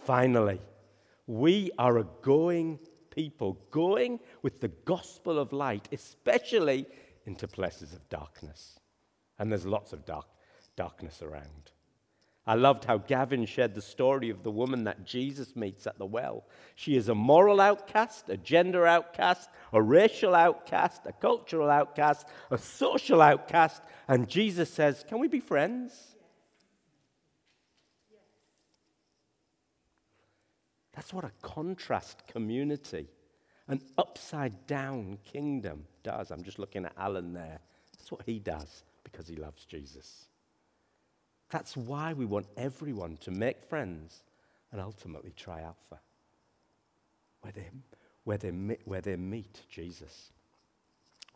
Finally, 0.06 0.60
we 1.26 1.72
are 1.78 1.98
a 2.00 2.06
going 2.22 2.80
people 3.18 3.58
going 3.72 4.20
with 4.44 4.62
the 4.62 4.68
gospel 4.68 5.40
of 5.40 5.52
light, 5.52 5.90
especially 5.92 6.86
into 7.26 7.48
places 7.48 7.92
of 7.92 8.08
darkness. 8.10 8.80
And 9.40 9.52
there's 9.52 9.66
lots 9.66 9.92
of 9.92 10.06
dark, 10.06 10.28
darkness 10.76 11.24
around. 11.24 11.72
I 12.46 12.54
loved 12.54 12.86
how 12.86 13.00
Gavin 13.00 13.48
shared 13.48 13.74
the 13.74 13.82
story 13.82 14.30
of 14.30 14.44
the 14.44 14.52
woman 14.52 14.84
that 14.84 15.04
Jesus 15.04 15.56
meets 15.56 15.88
at 15.88 15.98
the 15.98 16.06
well. 16.06 16.46
She 16.76 16.96
is 16.96 17.10
a 17.10 17.16
moral 17.16 17.60
outcast, 17.60 18.30
a 18.30 18.38
gender 18.38 18.86
outcast, 18.86 19.50
a 19.74 19.82
racial 19.82 20.36
outcast, 20.36 21.02
a 21.08 21.12
cultural 21.12 21.72
outcast, 21.72 22.28
a 22.52 22.58
social 22.60 23.20
outcast, 23.20 23.82
and 24.08 24.30
Jesus 24.30 24.70
says, 24.70 25.04
Can 25.10 25.20
we 25.20 25.28
be 25.28 25.40
friends? 25.40 26.17
That's 30.98 31.14
what 31.14 31.26
a 31.26 31.32
contrast 31.44 32.24
community, 32.26 33.06
an 33.68 33.82
upside 34.00 34.66
down 34.66 35.20
kingdom 35.24 35.86
does. 36.02 36.32
I'm 36.32 36.42
just 36.42 36.58
looking 36.58 36.86
at 36.86 36.94
Alan 36.98 37.34
there. 37.34 37.60
That's 37.96 38.12
what 38.12 38.24
he 38.26 38.40
does 38.40 38.84
because 39.04 39.28
he 39.28 39.36
loves 39.36 39.64
Jesus. 39.66 40.26
That's 41.52 41.78
why 41.78 42.14
we 42.14 42.26
want 42.26 42.48
everyone 42.58 43.18
to 43.18 43.30
make 43.30 43.64
friends 43.70 44.24
and 44.72 44.82
ultimately 44.82 45.34
try 45.38 45.62
Alpha, 45.62 46.02
where 47.42 47.54
they, 47.54 47.70
where 48.24 48.40
they, 48.40 48.50
where 48.86 49.02
they 49.02 49.18
meet 49.18 49.62
Jesus. 49.70 50.32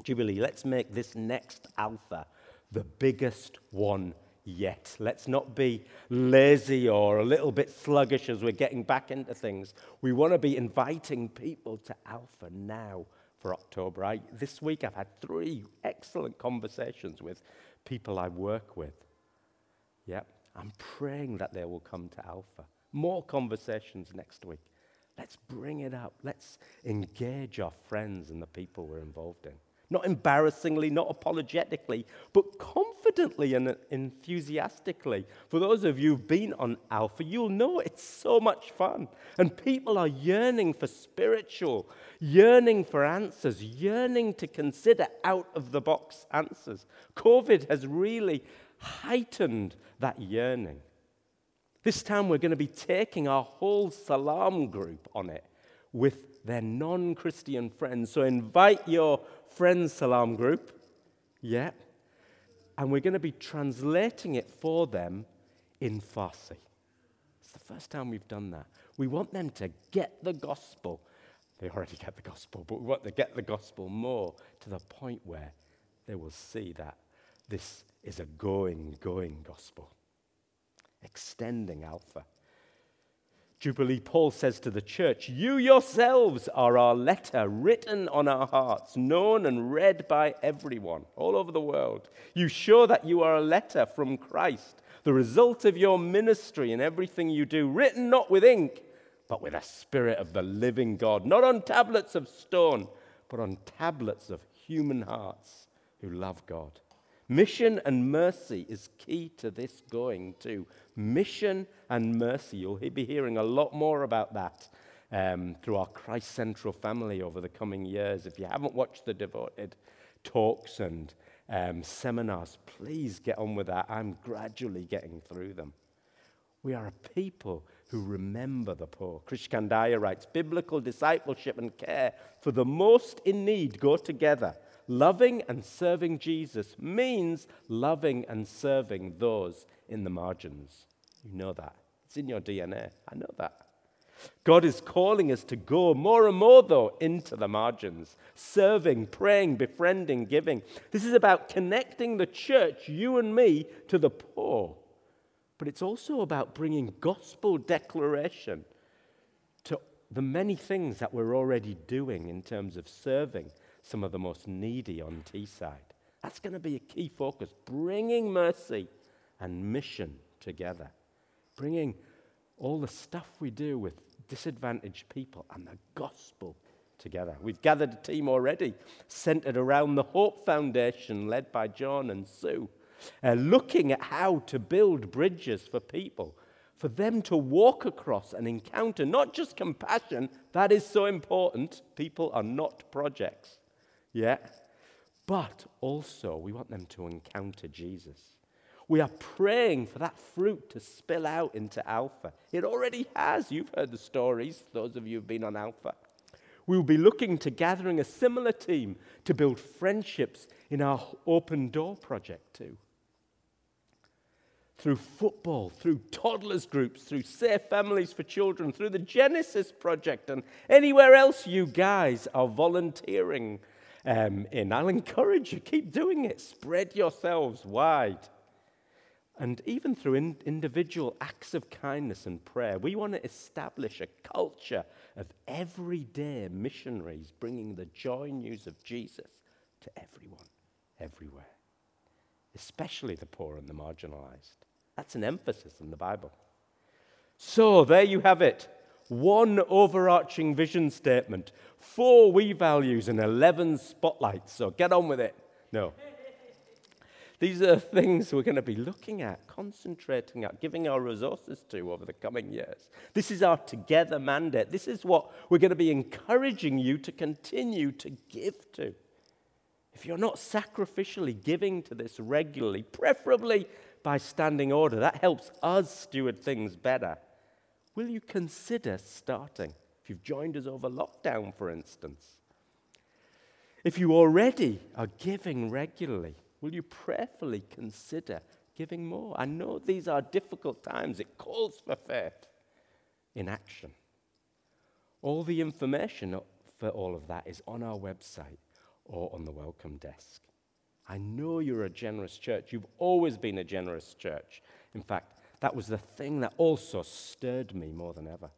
Jubilee, 0.01 0.39
let's 0.39 0.65
make 0.65 0.91
this 0.91 1.15
next 1.15 1.67
Alpha 1.77 2.25
the 2.71 2.83
biggest 2.83 3.59
one 3.69 4.15
yet. 4.51 4.95
Let's 4.99 5.27
not 5.27 5.55
be 5.55 5.83
lazy 6.09 6.87
or 6.89 7.19
a 7.19 7.25
little 7.25 7.51
bit 7.51 7.69
sluggish 7.69 8.29
as 8.29 8.41
we're 8.41 8.51
getting 8.51 8.83
back 8.83 9.11
into 9.11 9.33
things. 9.33 9.73
We 10.01 10.11
want 10.11 10.33
to 10.33 10.37
be 10.37 10.57
inviting 10.57 11.29
people 11.29 11.77
to 11.77 11.95
Alpha 12.05 12.49
now 12.51 13.05
for 13.39 13.53
October. 13.53 14.05
I, 14.05 14.21
this 14.31 14.61
week 14.61 14.83
I've 14.83 14.95
had 14.95 15.07
three 15.21 15.65
excellent 15.83 16.37
conversations 16.37 17.21
with 17.21 17.41
people 17.85 18.19
I 18.19 18.27
work 18.27 18.77
with. 18.77 18.93
Yep, 20.05 20.27
I'm 20.55 20.71
praying 20.77 21.37
that 21.37 21.53
they 21.53 21.65
will 21.65 21.79
come 21.79 22.09
to 22.09 22.25
Alpha. 22.25 22.65
More 22.91 23.23
conversations 23.23 24.09
next 24.13 24.45
week. 24.45 24.59
Let's 25.17 25.37
bring 25.47 25.81
it 25.81 25.93
up. 25.93 26.13
Let's 26.23 26.57
engage 26.85 27.59
our 27.59 27.73
friends 27.87 28.29
and 28.29 28.41
the 28.41 28.47
people 28.47 28.87
we're 28.87 28.99
involved 28.99 29.45
in. 29.45 29.53
Not 29.91 30.05
embarrassingly, 30.05 30.89
not 30.89 31.07
apologetically, 31.09 32.07
but 32.31 32.57
confidently 32.57 33.53
and 33.55 33.75
enthusiastically. 33.89 35.27
For 35.49 35.59
those 35.59 35.83
of 35.83 35.99
you 35.99 36.11
who've 36.11 36.27
been 36.27 36.53
on 36.53 36.77
Alpha, 36.89 37.25
you'll 37.25 37.49
know 37.49 37.79
it's 37.79 38.01
so 38.01 38.39
much 38.39 38.71
fun. 38.71 39.09
And 39.37 39.55
people 39.55 39.97
are 39.97 40.07
yearning 40.07 40.73
for 40.73 40.87
spiritual, 40.87 41.89
yearning 42.21 42.85
for 42.85 43.03
answers, 43.03 43.61
yearning 43.61 44.33
to 44.35 44.47
consider 44.47 45.07
out 45.25 45.49
of 45.55 45.73
the 45.73 45.81
box 45.81 46.25
answers. 46.31 46.85
COVID 47.17 47.69
has 47.69 47.85
really 47.85 48.45
heightened 48.77 49.75
that 49.99 50.21
yearning. 50.21 50.79
This 51.83 52.01
time 52.01 52.29
we're 52.29 52.37
going 52.37 52.51
to 52.51 52.55
be 52.55 52.67
taking 52.67 53.27
our 53.27 53.43
whole 53.43 53.91
Salam 53.91 54.69
group 54.69 55.09
on 55.13 55.29
it 55.29 55.43
with 55.91 56.30
their 56.45 56.61
non 56.61 57.15
Christian 57.15 57.69
friends. 57.69 58.11
So 58.11 58.23
invite 58.23 58.87
your 58.87 59.21
friends 59.49 59.93
Salam 59.93 60.35
group. 60.35 60.71
Yeah. 61.41 61.71
And 62.77 62.91
we're 62.91 63.01
going 63.01 63.13
to 63.13 63.19
be 63.19 63.33
translating 63.33 64.35
it 64.35 64.49
for 64.49 64.87
them 64.87 65.25
in 65.79 66.01
Farsi. 66.01 66.57
It's 67.41 67.51
the 67.51 67.59
first 67.59 67.91
time 67.91 68.09
we've 68.09 68.27
done 68.27 68.51
that. 68.51 68.65
We 68.97 69.07
want 69.07 69.33
them 69.33 69.49
to 69.51 69.69
get 69.91 70.23
the 70.23 70.33
gospel. 70.33 71.01
They 71.59 71.69
already 71.69 71.97
get 71.97 72.15
the 72.15 72.21
gospel, 72.21 72.63
but 72.67 72.79
we 72.79 72.87
want 72.87 73.03
to 73.03 73.11
get 73.11 73.35
the 73.35 73.41
gospel 73.41 73.87
more 73.89 74.33
to 74.61 74.69
the 74.69 74.79
point 74.79 75.21
where 75.23 75.51
they 76.07 76.15
will 76.15 76.31
see 76.31 76.73
that 76.73 76.97
this 77.49 77.83
is 78.03 78.19
a 78.19 78.25
going, 78.25 78.97
going 78.99 79.45
gospel, 79.47 79.91
extending 81.03 81.83
Alpha. 81.83 82.25
Jubilee, 83.61 83.99
Paul 83.99 84.31
says 84.31 84.59
to 84.61 84.71
the 84.71 84.81
church, 84.81 85.29
You 85.29 85.57
yourselves 85.57 86.47
are 86.47 86.79
our 86.79 86.95
letter 86.95 87.47
written 87.47 88.09
on 88.09 88.27
our 88.27 88.47
hearts, 88.47 88.97
known 88.97 89.45
and 89.45 89.71
read 89.71 90.07
by 90.07 90.33
everyone 90.41 91.05
all 91.15 91.35
over 91.35 91.51
the 91.51 91.61
world. 91.61 92.09
You 92.33 92.47
show 92.47 92.87
that 92.87 93.05
you 93.05 93.21
are 93.21 93.35
a 93.35 93.41
letter 93.41 93.85
from 93.85 94.17
Christ, 94.17 94.81
the 95.03 95.13
result 95.13 95.63
of 95.63 95.77
your 95.77 95.99
ministry 95.99 96.73
and 96.73 96.81
everything 96.81 97.29
you 97.29 97.45
do, 97.45 97.69
written 97.69 98.09
not 98.09 98.31
with 98.31 98.43
ink, 98.43 98.81
but 99.27 99.43
with 99.43 99.53
a 99.53 99.61
spirit 99.61 100.17
of 100.17 100.33
the 100.33 100.41
living 100.41 100.97
God, 100.97 101.23
not 101.23 101.43
on 101.43 101.61
tablets 101.61 102.15
of 102.15 102.27
stone, 102.27 102.87
but 103.29 103.39
on 103.39 103.59
tablets 103.77 104.31
of 104.31 104.41
human 104.65 105.03
hearts 105.03 105.67
who 106.01 106.09
love 106.09 106.43
God. 106.47 106.79
Mission 107.29 107.79
and 107.85 108.11
mercy 108.11 108.65
is 108.67 108.89
key 108.97 109.31
to 109.37 109.49
this 109.49 109.83
going 109.89 110.33
too. 110.39 110.65
Mission 110.95 111.67
and 111.89 112.17
mercy. 112.17 112.57
You'll 112.57 112.77
be 112.77 113.05
hearing 113.05 113.37
a 113.37 113.43
lot 113.43 113.73
more 113.73 114.03
about 114.03 114.33
that 114.33 114.69
um, 115.11 115.55
through 115.61 115.77
our 115.77 115.87
Christ 115.87 116.31
Central 116.31 116.73
family 116.73 117.21
over 117.21 117.41
the 117.41 117.49
coming 117.49 117.85
years. 117.85 118.25
If 118.25 118.39
you 118.39 118.45
haven't 118.45 118.73
watched 118.73 119.05
the 119.05 119.13
devoted 119.13 119.75
talks 120.23 120.79
and 120.79 121.13
um, 121.49 121.83
seminars, 121.83 122.57
please 122.65 123.19
get 123.19 123.37
on 123.37 123.55
with 123.55 123.67
that. 123.67 123.85
I'm 123.89 124.17
gradually 124.23 124.85
getting 124.85 125.21
through 125.21 125.53
them. 125.53 125.73
We 126.63 126.75
are 126.75 126.87
a 126.87 127.09
people 127.13 127.65
who 127.87 128.03
remember 128.03 128.75
the 128.75 128.85
poor. 128.85 129.21
Krish 129.25 129.49
Kandiah 129.49 129.99
writes 129.99 130.27
Biblical 130.31 130.79
discipleship 130.79 131.57
and 131.57 131.75
care 131.75 132.13
for 132.39 132.51
the 132.51 132.63
most 132.63 133.19
in 133.25 133.43
need 133.43 133.79
go 133.79 133.97
together. 133.97 134.55
Loving 134.87 135.41
and 135.47 135.63
serving 135.65 136.19
Jesus 136.19 136.75
means 136.79 137.47
loving 137.67 138.25
and 138.29 138.47
serving 138.47 139.15
those 139.17 139.65
in 139.91 140.03
the 140.03 140.09
margins. 140.09 140.85
You 141.23 141.37
know 141.37 141.53
that. 141.53 141.75
It's 142.05 142.17
in 142.17 142.27
your 142.27 142.41
DNA. 142.41 142.89
I 143.11 143.15
know 143.15 143.29
that. 143.37 143.53
God 144.43 144.65
is 144.65 144.81
calling 144.81 145.31
us 145.31 145.43
to 145.45 145.55
go 145.55 145.93
more 145.93 146.27
and 146.27 146.37
more, 146.37 146.63
though, 146.63 146.95
into 146.99 147.35
the 147.35 147.47
margins, 147.47 148.15
serving, 148.35 149.07
praying, 149.07 149.55
befriending, 149.55 150.25
giving. 150.25 150.61
This 150.91 151.03
is 151.03 151.13
about 151.13 151.49
connecting 151.49 152.17
the 152.17 152.25
church, 152.25 152.87
you 152.87 153.17
and 153.17 153.35
me, 153.35 153.65
to 153.87 153.97
the 153.97 154.09
poor. 154.09 154.75
But 155.57 155.67
it's 155.67 155.81
also 155.81 156.21
about 156.21 156.55
bringing 156.55 156.93
gospel 156.99 157.57
declaration 157.57 158.65
to 159.65 159.79
the 160.09 160.21
many 160.21 160.55
things 160.55 160.97
that 160.97 161.13
we're 161.13 161.35
already 161.35 161.77
doing 161.87 162.27
in 162.27 162.41
terms 162.41 162.77
of 162.77 162.87
serving 162.87 163.51
some 163.83 164.03
of 164.03 164.11
the 164.11 164.19
most 164.19 164.47
needy 164.47 165.01
on 165.01 165.23
Teesside. 165.31 165.93
That's 166.21 166.39
going 166.39 166.53
to 166.53 166.59
be 166.59 166.75
a 166.75 166.79
key 166.79 167.11
focus 167.15 167.53
bringing 167.65 168.31
mercy 168.31 168.87
and 169.41 169.73
mission 169.73 170.15
together, 170.39 170.91
bringing 171.57 171.95
all 172.57 172.79
the 172.79 172.87
stuff 172.87 173.27
we 173.39 173.49
do 173.49 173.77
with 173.77 173.95
disadvantaged 174.29 175.09
people 175.09 175.45
and 175.53 175.67
the 175.67 175.77
gospel 175.95 176.55
together. 176.99 177.35
We've 177.41 177.61
gathered 177.61 177.93
a 177.93 177.95
team 177.97 178.29
already 178.29 178.75
centered 179.07 179.57
around 179.57 179.95
the 179.95 180.03
Hope 180.03 180.45
Foundation, 180.45 181.27
led 181.27 181.51
by 181.51 181.67
John 181.67 182.09
and 182.11 182.25
Sue, 182.27 182.69
uh, 183.23 183.33
looking 183.33 183.91
at 183.91 184.01
how 184.03 184.39
to 184.45 184.59
build 184.59 185.11
bridges 185.11 185.67
for 185.67 185.79
people, 185.79 186.37
for 186.77 186.87
them 186.87 187.21
to 187.23 187.35
walk 187.35 187.85
across 187.85 188.33
and 188.33 188.47
encounter 188.47 189.05
not 189.05 189.33
just 189.33 189.57
compassion, 189.57 190.29
that 190.51 190.71
is 190.71 190.85
so 190.85 191.05
important. 191.05 191.81
People 191.95 192.31
are 192.33 192.43
not 192.43 192.89
projects. 192.91 193.57
Yeah? 194.13 194.37
But 195.25 195.65
also, 195.79 196.37
we 196.37 196.51
want 196.51 196.69
them 196.69 196.85
to 196.87 197.07
encounter 197.07 197.67
Jesus. 197.67 198.19
We 198.87 198.99
are 198.99 199.09
praying 199.09 199.87
for 199.87 199.99
that 199.99 200.19
fruit 200.19 200.69
to 200.71 200.79
spill 200.79 201.25
out 201.25 201.55
into 201.55 201.87
Alpha. 201.87 202.33
It 202.51 202.63
already 202.63 203.07
has. 203.15 203.51
You've 203.51 203.71
heard 203.75 203.91
the 203.91 203.97
stories, 203.97 204.63
those 204.73 204.95
of 204.95 205.07
you 205.07 205.17
who've 205.17 205.27
been 205.27 205.43
on 205.43 205.55
Alpha. 205.55 205.93
We 206.67 206.77
will 206.77 206.83
be 206.83 206.97
looking 206.97 207.37
to 207.39 207.49
gathering 207.49 207.99
a 207.99 208.03
similar 208.03 208.51
team 208.51 208.95
to 209.25 209.33
build 209.33 209.59
friendships 209.59 210.47
in 210.69 210.81
our 210.81 211.01
open 211.25 211.69
door 211.69 211.95
project 211.95 212.53
too. 212.55 212.77
Through 214.77 214.95
football, 214.95 215.69
through 215.69 215.99
toddlers 216.11 216.65
groups, 216.65 217.03
through 217.03 217.23
Safe 217.23 217.61
Families 217.69 218.13
for 218.13 218.23
Children, 218.23 218.71
through 218.71 218.89
the 218.89 218.99
Genesis 218.99 219.71
Project, 219.71 220.29
and 220.29 220.43
anywhere 220.69 221.13
else 221.13 221.45
you 221.45 221.67
guys 221.67 222.27
are 222.33 222.47
volunteering 222.47 223.59
um, 224.05 224.47
in. 224.51 224.73
I'll 224.73 224.87
encourage 224.87 225.53
you, 225.53 225.59
keep 225.59 225.91
doing 225.91 226.25
it. 226.25 226.41
Spread 226.41 226.95
yourselves 226.95 227.63
wide. 227.63 228.17
And 229.39 229.61
even 229.65 229.95
through 229.95 230.15
in, 230.15 230.37
individual 230.45 231.15
acts 231.19 231.53
of 231.53 231.69
kindness 231.69 232.25
and 232.25 232.43
prayer, 232.43 232.77
we 232.77 232.95
want 232.95 233.13
to 233.13 233.25
establish 233.25 234.01
a 234.01 234.07
culture 234.27 234.85
of 235.15 235.27
everyday 235.47 236.47
missionaries 236.49 237.31
bringing 237.39 237.75
the 237.75 237.87
joy 237.87 238.29
news 238.31 238.67
of 238.67 238.81
Jesus 238.83 239.27
to 239.81 239.89
everyone, 239.97 240.45
everywhere, 240.99 241.55
especially 242.55 243.15
the 243.15 243.25
poor 243.25 243.57
and 243.57 243.67
the 243.67 243.73
marginalized. 243.73 244.57
That's 244.95 245.15
an 245.15 245.23
emphasis 245.23 245.73
in 245.79 245.89
the 245.89 245.97
Bible. 245.97 246.31
So, 247.37 247.83
there 247.85 248.03
you 248.03 248.19
have 248.19 248.41
it 248.41 248.67
one 249.11 249.59
overarching 249.67 250.55
vision 250.55 250.89
statement, 250.89 251.51
four 251.77 252.31
we 252.31 252.53
values, 252.53 253.09
and 253.09 253.19
11 253.19 253.77
spotlights. 253.77 254.53
So 254.53 254.69
get 254.71 254.93
on 254.93 255.09
with 255.09 255.19
it. 255.19 255.35
No. 255.73 255.93
These 257.41 257.63
are 257.63 257.79
things 257.79 258.31
we're 258.31 258.43
going 258.43 258.55
to 258.57 258.61
be 258.61 258.75
looking 258.75 259.23
at, 259.23 259.47
concentrating 259.47 260.43
at, 260.43 260.61
giving 260.61 260.87
our 260.87 261.01
resources 261.01 261.63
to 261.69 261.91
over 261.91 262.05
the 262.05 262.13
coming 262.13 262.53
years. 262.53 262.87
This 263.15 263.31
is 263.31 263.41
our 263.41 263.57
together 263.57 264.19
mandate. 264.19 264.69
This 264.69 264.87
is 264.87 265.03
what 265.03 265.31
we're 265.49 265.57
going 265.57 265.69
to 265.69 265.75
be 265.75 265.89
encouraging 265.89 266.77
you 266.77 266.99
to 266.99 267.11
continue 267.11 267.93
to 267.93 268.11
give 268.29 268.71
to. 268.73 268.93
If 269.91 270.05
you're 270.05 270.19
not 270.19 270.35
sacrificially 270.35 271.43
giving 271.43 271.81
to 271.83 271.95
this 271.95 272.19
regularly, 272.19 272.83
preferably 272.83 273.67
by 274.03 274.19
standing 274.19 274.71
order, 274.71 274.99
that 274.99 275.15
helps 275.15 275.49
us 275.63 275.99
steward 275.99 276.39
things 276.39 276.75
better. 276.75 277.17
Will 277.95 278.07
you 278.07 278.21
consider 278.21 278.99
starting? 278.99 279.73
If 280.03 280.11
you've 280.11 280.23
joined 280.23 280.57
us 280.57 280.67
over 280.67 280.91
lockdown, 280.91 281.55
for 281.55 281.71
instance. 281.71 282.37
If 283.83 283.97
you 283.97 284.13
already 284.13 284.79
are 284.95 285.09
giving 285.17 285.71
regularly, 285.71 286.35
will 286.61 286.73
you 286.73 286.83
prayerfully 286.83 287.63
consider 287.69 288.39
giving 288.75 289.07
more? 289.07 289.35
I 289.37 289.45
know 289.45 289.79
these 289.79 290.07
are 290.07 290.21
difficult 290.21 290.83
times. 290.83 291.19
It 291.19 291.37
calls 291.37 291.81
for 291.85 291.95
faith 291.95 292.47
in 293.35 293.49
action. 293.49 293.91
All 295.21 295.43
the 295.43 295.61
information 295.61 296.39
for 296.79 296.89
all 296.89 297.15
of 297.15 297.27
that 297.27 297.45
is 297.45 297.61
on 297.67 297.83
our 297.83 297.97
website 297.97 298.57
or 299.05 299.29
on 299.33 299.45
the 299.45 299.51
welcome 299.51 299.97
desk. 299.97 300.41
I 301.07 301.17
know 301.17 301.59
you're 301.59 301.83
a 301.83 301.89
generous 301.89 302.37
church. 302.37 302.71
You've 302.71 302.87
always 302.97 303.37
been 303.37 303.57
a 303.57 303.63
generous 303.63 304.13
church. 304.13 304.61
In 304.93 305.01
fact, 305.01 305.39
that 305.59 305.75
was 305.75 305.87
the 305.87 305.97
thing 305.97 306.39
that 306.39 306.53
also 306.57 307.03
stirred 307.03 307.75
me 307.75 307.91
more 307.91 308.13
than 308.13 308.27
ever 308.27 308.49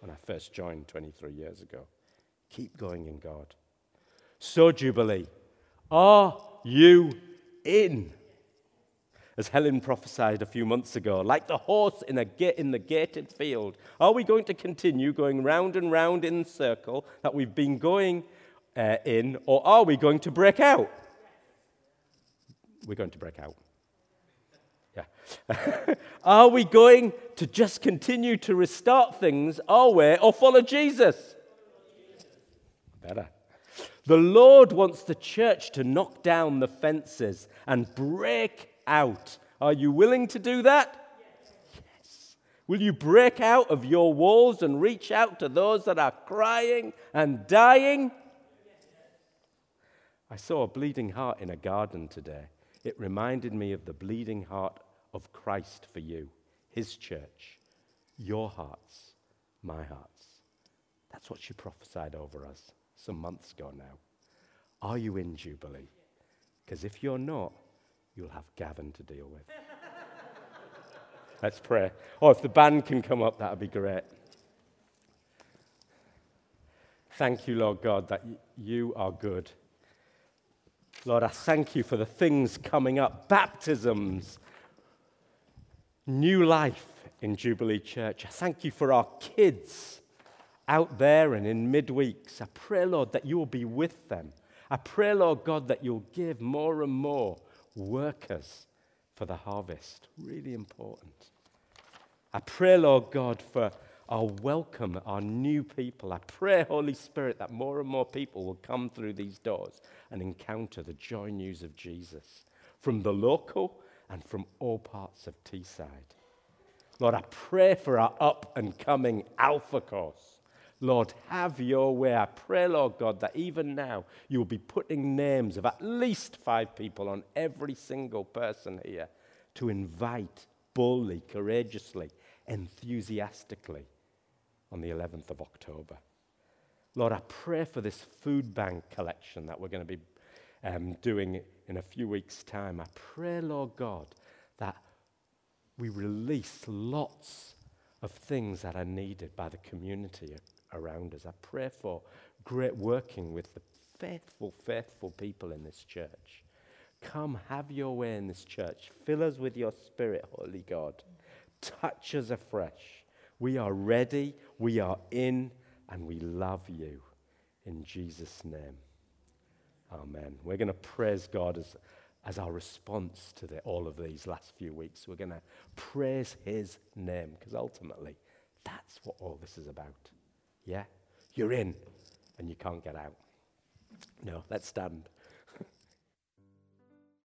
when 0.00 0.10
I 0.10 0.16
first 0.26 0.52
joined 0.52 0.88
23 0.88 1.32
years 1.32 1.60
ago. 1.60 1.86
Keep 2.48 2.76
going 2.76 3.06
in 3.06 3.18
God. 3.18 3.54
So, 4.38 4.72
Jubilee, 4.72 5.26
are 5.90 6.36
you 6.64 7.12
in? 7.64 8.12
As 9.36 9.48
Helen 9.48 9.80
prophesied 9.80 10.42
a 10.42 10.46
few 10.46 10.66
months 10.66 10.96
ago, 10.96 11.20
like 11.20 11.48
the 11.48 11.56
horse 11.56 12.02
in, 12.08 12.18
a 12.18 12.24
ga- 12.24 12.54
in 12.58 12.72
the 12.72 12.78
gated 12.78 13.32
field, 13.32 13.76
are 13.98 14.12
we 14.12 14.22
going 14.22 14.44
to 14.44 14.54
continue 14.54 15.12
going 15.12 15.42
round 15.42 15.76
and 15.76 15.90
round 15.90 16.24
in 16.24 16.42
the 16.42 16.48
circle 16.48 17.06
that 17.22 17.34
we've 17.34 17.54
been 17.54 17.78
going 17.78 18.24
uh, 18.76 18.96
in, 19.04 19.38
or 19.46 19.66
are 19.66 19.84
we 19.84 19.96
going 19.96 20.18
to 20.20 20.30
break 20.30 20.60
out? 20.60 20.90
We're 22.86 22.94
going 22.94 23.10
to 23.10 23.18
break 23.18 23.38
out. 23.38 23.56
Yeah. 24.96 25.94
are 26.24 26.48
we 26.48 26.64
going 26.64 27.12
to 27.36 27.46
just 27.46 27.82
continue 27.82 28.36
to 28.38 28.54
restart 28.54 29.20
things 29.20 29.60
our 29.68 29.90
way 29.90 30.18
or 30.18 30.32
follow 30.32 30.60
Jesus? 30.60 31.34
Better. 33.02 33.28
The 34.06 34.16
Lord 34.16 34.72
wants 34.72 35.02
the 35.02 35.14
church 35.14 35.70
to 35.72 35.84
knock 35.84 36.22
down 36.22 36.60
the 36.60 36.68
fences 36.68 37.48
and 37.66 37.94
break 37.94 38.70
out. 38.86 39.38
Are 39.60 39.72
you 39.72 39.92
willing 39.92 40.26
to 40.28 40.38
do 40.38 40.62
that? 40.62 41.18
Yes. 41.76 42.36
Will 42.66 42.80
you 42.80 42.92
break 42.92 43.40
out 43.40 43.70
of 43.70 43.84
your 43.84 44.12
walls 44.12 44.62
and 44.62 44.80
reach 44.80 45.12
out 45.12 45.38
to 45.40 45.48
those 45.48 45.84
that 45.84 45.98
are 45.98 46.12
crying 46.26 46.92
and 47.14 47.46
dying? 47.46 48.10
I 50.30 50.36
saw 50.36 50.62
a 50.62 50.68
bleeding 50.68 51.10
heart 51.10 51.40
in 51.40 51.50
a 51.50 51.56
garden 51.56 52.08
today. 52.08 52.46
It 52.84 52.98
reminded 52.98 53.52
me 53.52 53.72
of 53.72 53.84
the 53.84 53.92
bleeding 53.92 54.44
heart 54.44 54.80
of 55.12 55.32
Christ 55.32 55.88
for 55.92 55.98
you, 55.98 56.30
his 56.70 56.96
church, 56.96 57.58
your 58.16 58.48
hearts, 58.48 59.12
my 59.62 59.82
hearts. 59.82 60.26
That's 61.12 61.28
what 61.28 61.40
she 61.40 61.52
prophesied 61.52 62.14
over 62.14 62.46
us 62.46 62.72
some 63.04 63.18
months 63.18 63.52
ago 63.52 63.72
now. 63.76 63.98
Are 64.82 64.98
you 64.98 65.16
in 65.16 65.36
Jubilee? 65.36 65.88
Because 66.64 66.84
if 66.84 67.02
you're 67.02 67.18
not, 67.18 67.52
you'll 68.14 68.28
have 68.28 68.44
Gavin 68.56 68.92
to 68.92 69.02
deal 69.02 69.28
with. 69.28 69.42
Let's 71.42 71.58
pray. 71.58 71.90
Oh, 72.20 72.30
if 72.30 72.42
the 72.42 72.48
band 72.48 72.84
can 72.84 73.00
come 73.00 73.22
up, 73.22 73.38
that 73.38 73.50
would 73.50 73.58
be 73.58 73.66
great. 73.66 74.02
Thank 77.12 77.48
you, 77.48 77.56
Lord 77.56 77.82
God, 77.82 78.08
that 78.08 78.24
you 78.56 78.94
are 78.94 79.12
good. 79.12 79.50
Lord, 81.06 81.22
I 81.22 81.28
thank 81.28 81.74
you 81.74 81.82
for 81.82 81.96
the 81.96 82.06
things 82.06 82.58
coming 82.58 82.98
up 82.98 83.28
baptisms, 83.28 84.38
new 86.06 86.44
life 86.44 86.86
in 87.22 87.36
Jubilee 87.36 87.78
Church. 87.78 88.26
I 88.26 88.28
thank 88.28 88.64
you 88.64 88.70
for 88.70 88.92
our 88.92 89.06
kids 89.18 89.99
out 90.70 90.98
there 90.98 91.34
and 91.34 91.46
in 91.46 91.70
midweeks. 91.70 92.40
I 92.40 92.46
pray, 92.54 92.86
Lord, 92.86 93.12
that 93.12 93.26
you 93.26 93.36
will 93.36 93.44
be 93.44 93.64
with 93.64 94.08
them. 94.08 94.32
I 94.70 94.76
pray, 94.76 95.12
Lord 95.12 95.42
God, 95.44 95.66
that 95.66 95.84
you'll 95.84 96.06
give 96.14 96.40
more 96.40 96.82
and 96.84 96.92
more 96.92 97.36
workers 97.74 98.66
for 99.16 99.26
the 99.26 99.34
harvest. 99.34 100.06
Really 100.16 100.54
important. 100.54 101.30
I 102.32 102.38
pray, 102.38 102.76
Lord 102.78 103.10
God, 103.10 103.42
for 103.42 103.72
our 104.08 104.26
welcome, 104.42 105.00
our 105.06 105.20
new 105.20 105.64
people. 105.64 106.12
I 106.12 106.18
pray, 106.18 106.64
Holy 106.68 106.94
Spirit, 106.94 107.40
that 107.40 107.50
more 107.50 107.80
and 107.80 107.88
more 107.88 108.06
people 108.06 108.44
will 108.44 108.54
come 108.62 108.90
through 108.90 109.14
these 109.14 109.40
doors 109.40 109.80
and 110.12 110.22
encounter 110.22 110.84
the 110.84 110.92
joy 110.92 111.30
news 111.30 111.64
of 111.64 111.74
Jesus 111.74 112.44
from 112.80 113.00
the 113.02 113.12
local 113.12 113.80
and 114.08 114.24
from 114.24 114.44
all 114.60 114.78
parts 114.78 115.26
of 115.26 115.34
Teesside. 115.42 116.14
Lord, 117.00 117.14
I 117.14 117.22
pray 117.30 117.74
for 117.74 117.98
our 117.98 118.14
up 118.20 118.52
and 118.56 118.78
coming 118.78 119.24
Alpha 119.36 119.80
course. 119.80 120.29
Lord, 120.80 121.12
have 121.28 121.60
your 121.60 121.94
way. 121.94 122.16
I 122.16 122.24
pray, 122.24 122.66
Lord 122.66 122.94
God, 122.98 123.20
that 123.20 123.36
even 123.36 123.74
now 123.74 124.04
you 124.28 124.38
will 124.38 124.46
be 124.46 124.58
putting 124.58 125.14
names 125.14 125.56
of 125.56 125.66
at 125.66 125.82
least 125.82 126.38
five 126.38 126.74
people 126.74 127.08
on 127.08 127.22
every 127.36 127.74
single 127.74 128.24
person 128.24 128.80
here 128.84 129.08
to 129.56 129.68
invite 129.68 130.46
boldly, 130.72 131.22
courageously, 131.28 132.10
enthusiastically 132.46 133.86
on 134.72 134.80
the 134.80 134.90
11th 134.90 135.30
of 135.30 135.42
October. 135.42 135.98
Lord, 136.94 137.12
I 137.12 137.20
pray 137.28 137.64
for 137.64 137.80
this 137.80 138.00
food 138.22 138.54
bank 138.54 138.84
collection 138.90 139.46
that 139.46 139.60
we're 139.60 139.68
going 139.68 139.86
to 139.86 139.96
be 139.96 140.02
um, 140.64 140.94
doing 141.02 141.40
in 141.68 141.76
a 141.76 141.82
few 141.82 142.08
weeks' 142.08 142.42
time. 142.42 142.80
I 142.80 142.86
pray, 142.94 143.40
Lord 143.40 143.70
God, 143.76 144.06
that 144.58 144.76
we 145.78 145.88
release 145.88 146.62
lots 146.66 147.54
of 148.02 148.10
things 148.12 148.62
that 148.62 148.76
are 148.76 148.84
needed 148.84 149.36
by 149.36 149.48
the 149.48 149.58
community 149.58 150.34
around 150.72 151.14
us. 151.14 151.26
I 151.26 151.32
pray 151.42 151.68
for 151.68 152.02
great 152.44 152.76
working 152.76 153.32
with 153.32 153.52
the 153.54 153.60
faithful, 153.98 154.54
faithful 154.64 155.10
people 155.12 155.52
in 155.52 155.62
this 155.62 155.84
church. 155.84 156.44
Come, 157.00 157.38
have 157.48 157.70
your 157.70 157.96
way 157.96 158.16
in 158.16 158.26
this 158.26 158.44
church. 158.44 158.90
Fill 159.04 159.22
us 159.22 159.38
with 159.38 159.56
your 159.56 159.72
spirit, 159.72 160.24
Holy 160.32 160.64
God. 160.68 161.02
Touch 161.60 162.14
us 162.14 162.30
afresh. 162.30 163.04
We 163.38 163.56
are 163.56 163.72
ready, 163.72 164.36
we 164.58 164.80
are 164.80 164.98
in, 165.10 165.50
and 165.88 166.06
we 166.06 166.20
love 166.20 166.68
you. 166.68 167.00
In 167.64 167.84
Jesus' 167.84 168.44
name. 168.44 168.76
Amen. 169.92 170.36
We're 170.44 170.56
going 170.56 170.68
to 170.68 170.74
praise 170.74 171.26
God 171.26 171.58
as, 171.58 171.74
as 172.24 172.38
our 172.38 172.52
response 172.52 173.32
to 173.36 173.46
the, 173.46 173.60
all 173.60 173.88
of 173.88 173.96
these 173.96 174.26
last 174.26 174.52
few 174.56 174.72
weeks. 174.72 175.08
We're 175.08 175.16
going 175.16 175.30
to 175.30 175.42
praise 175.76 176.36
His 176.44 176.78
name 176.94 177.30
because 177.38 177.54
ultimately 177.54 178.16
that's 178.64 179.00
what 179.04 179.16
all 179.20 179.38
this 179.40 179.58
is 179.58 179.66
about. 179.66 180.10
Yeah? 180.70 180.84
You're 181.34 181.52
in 181.52 181.74
and 182.38 182.48
you 182.48 182.54
can't 182.54 182.82
get 182.82 182.94
out. 182.94 183.16
No, 184.22 184.44
let's 184.50 184.68
stand. 184.68 185.08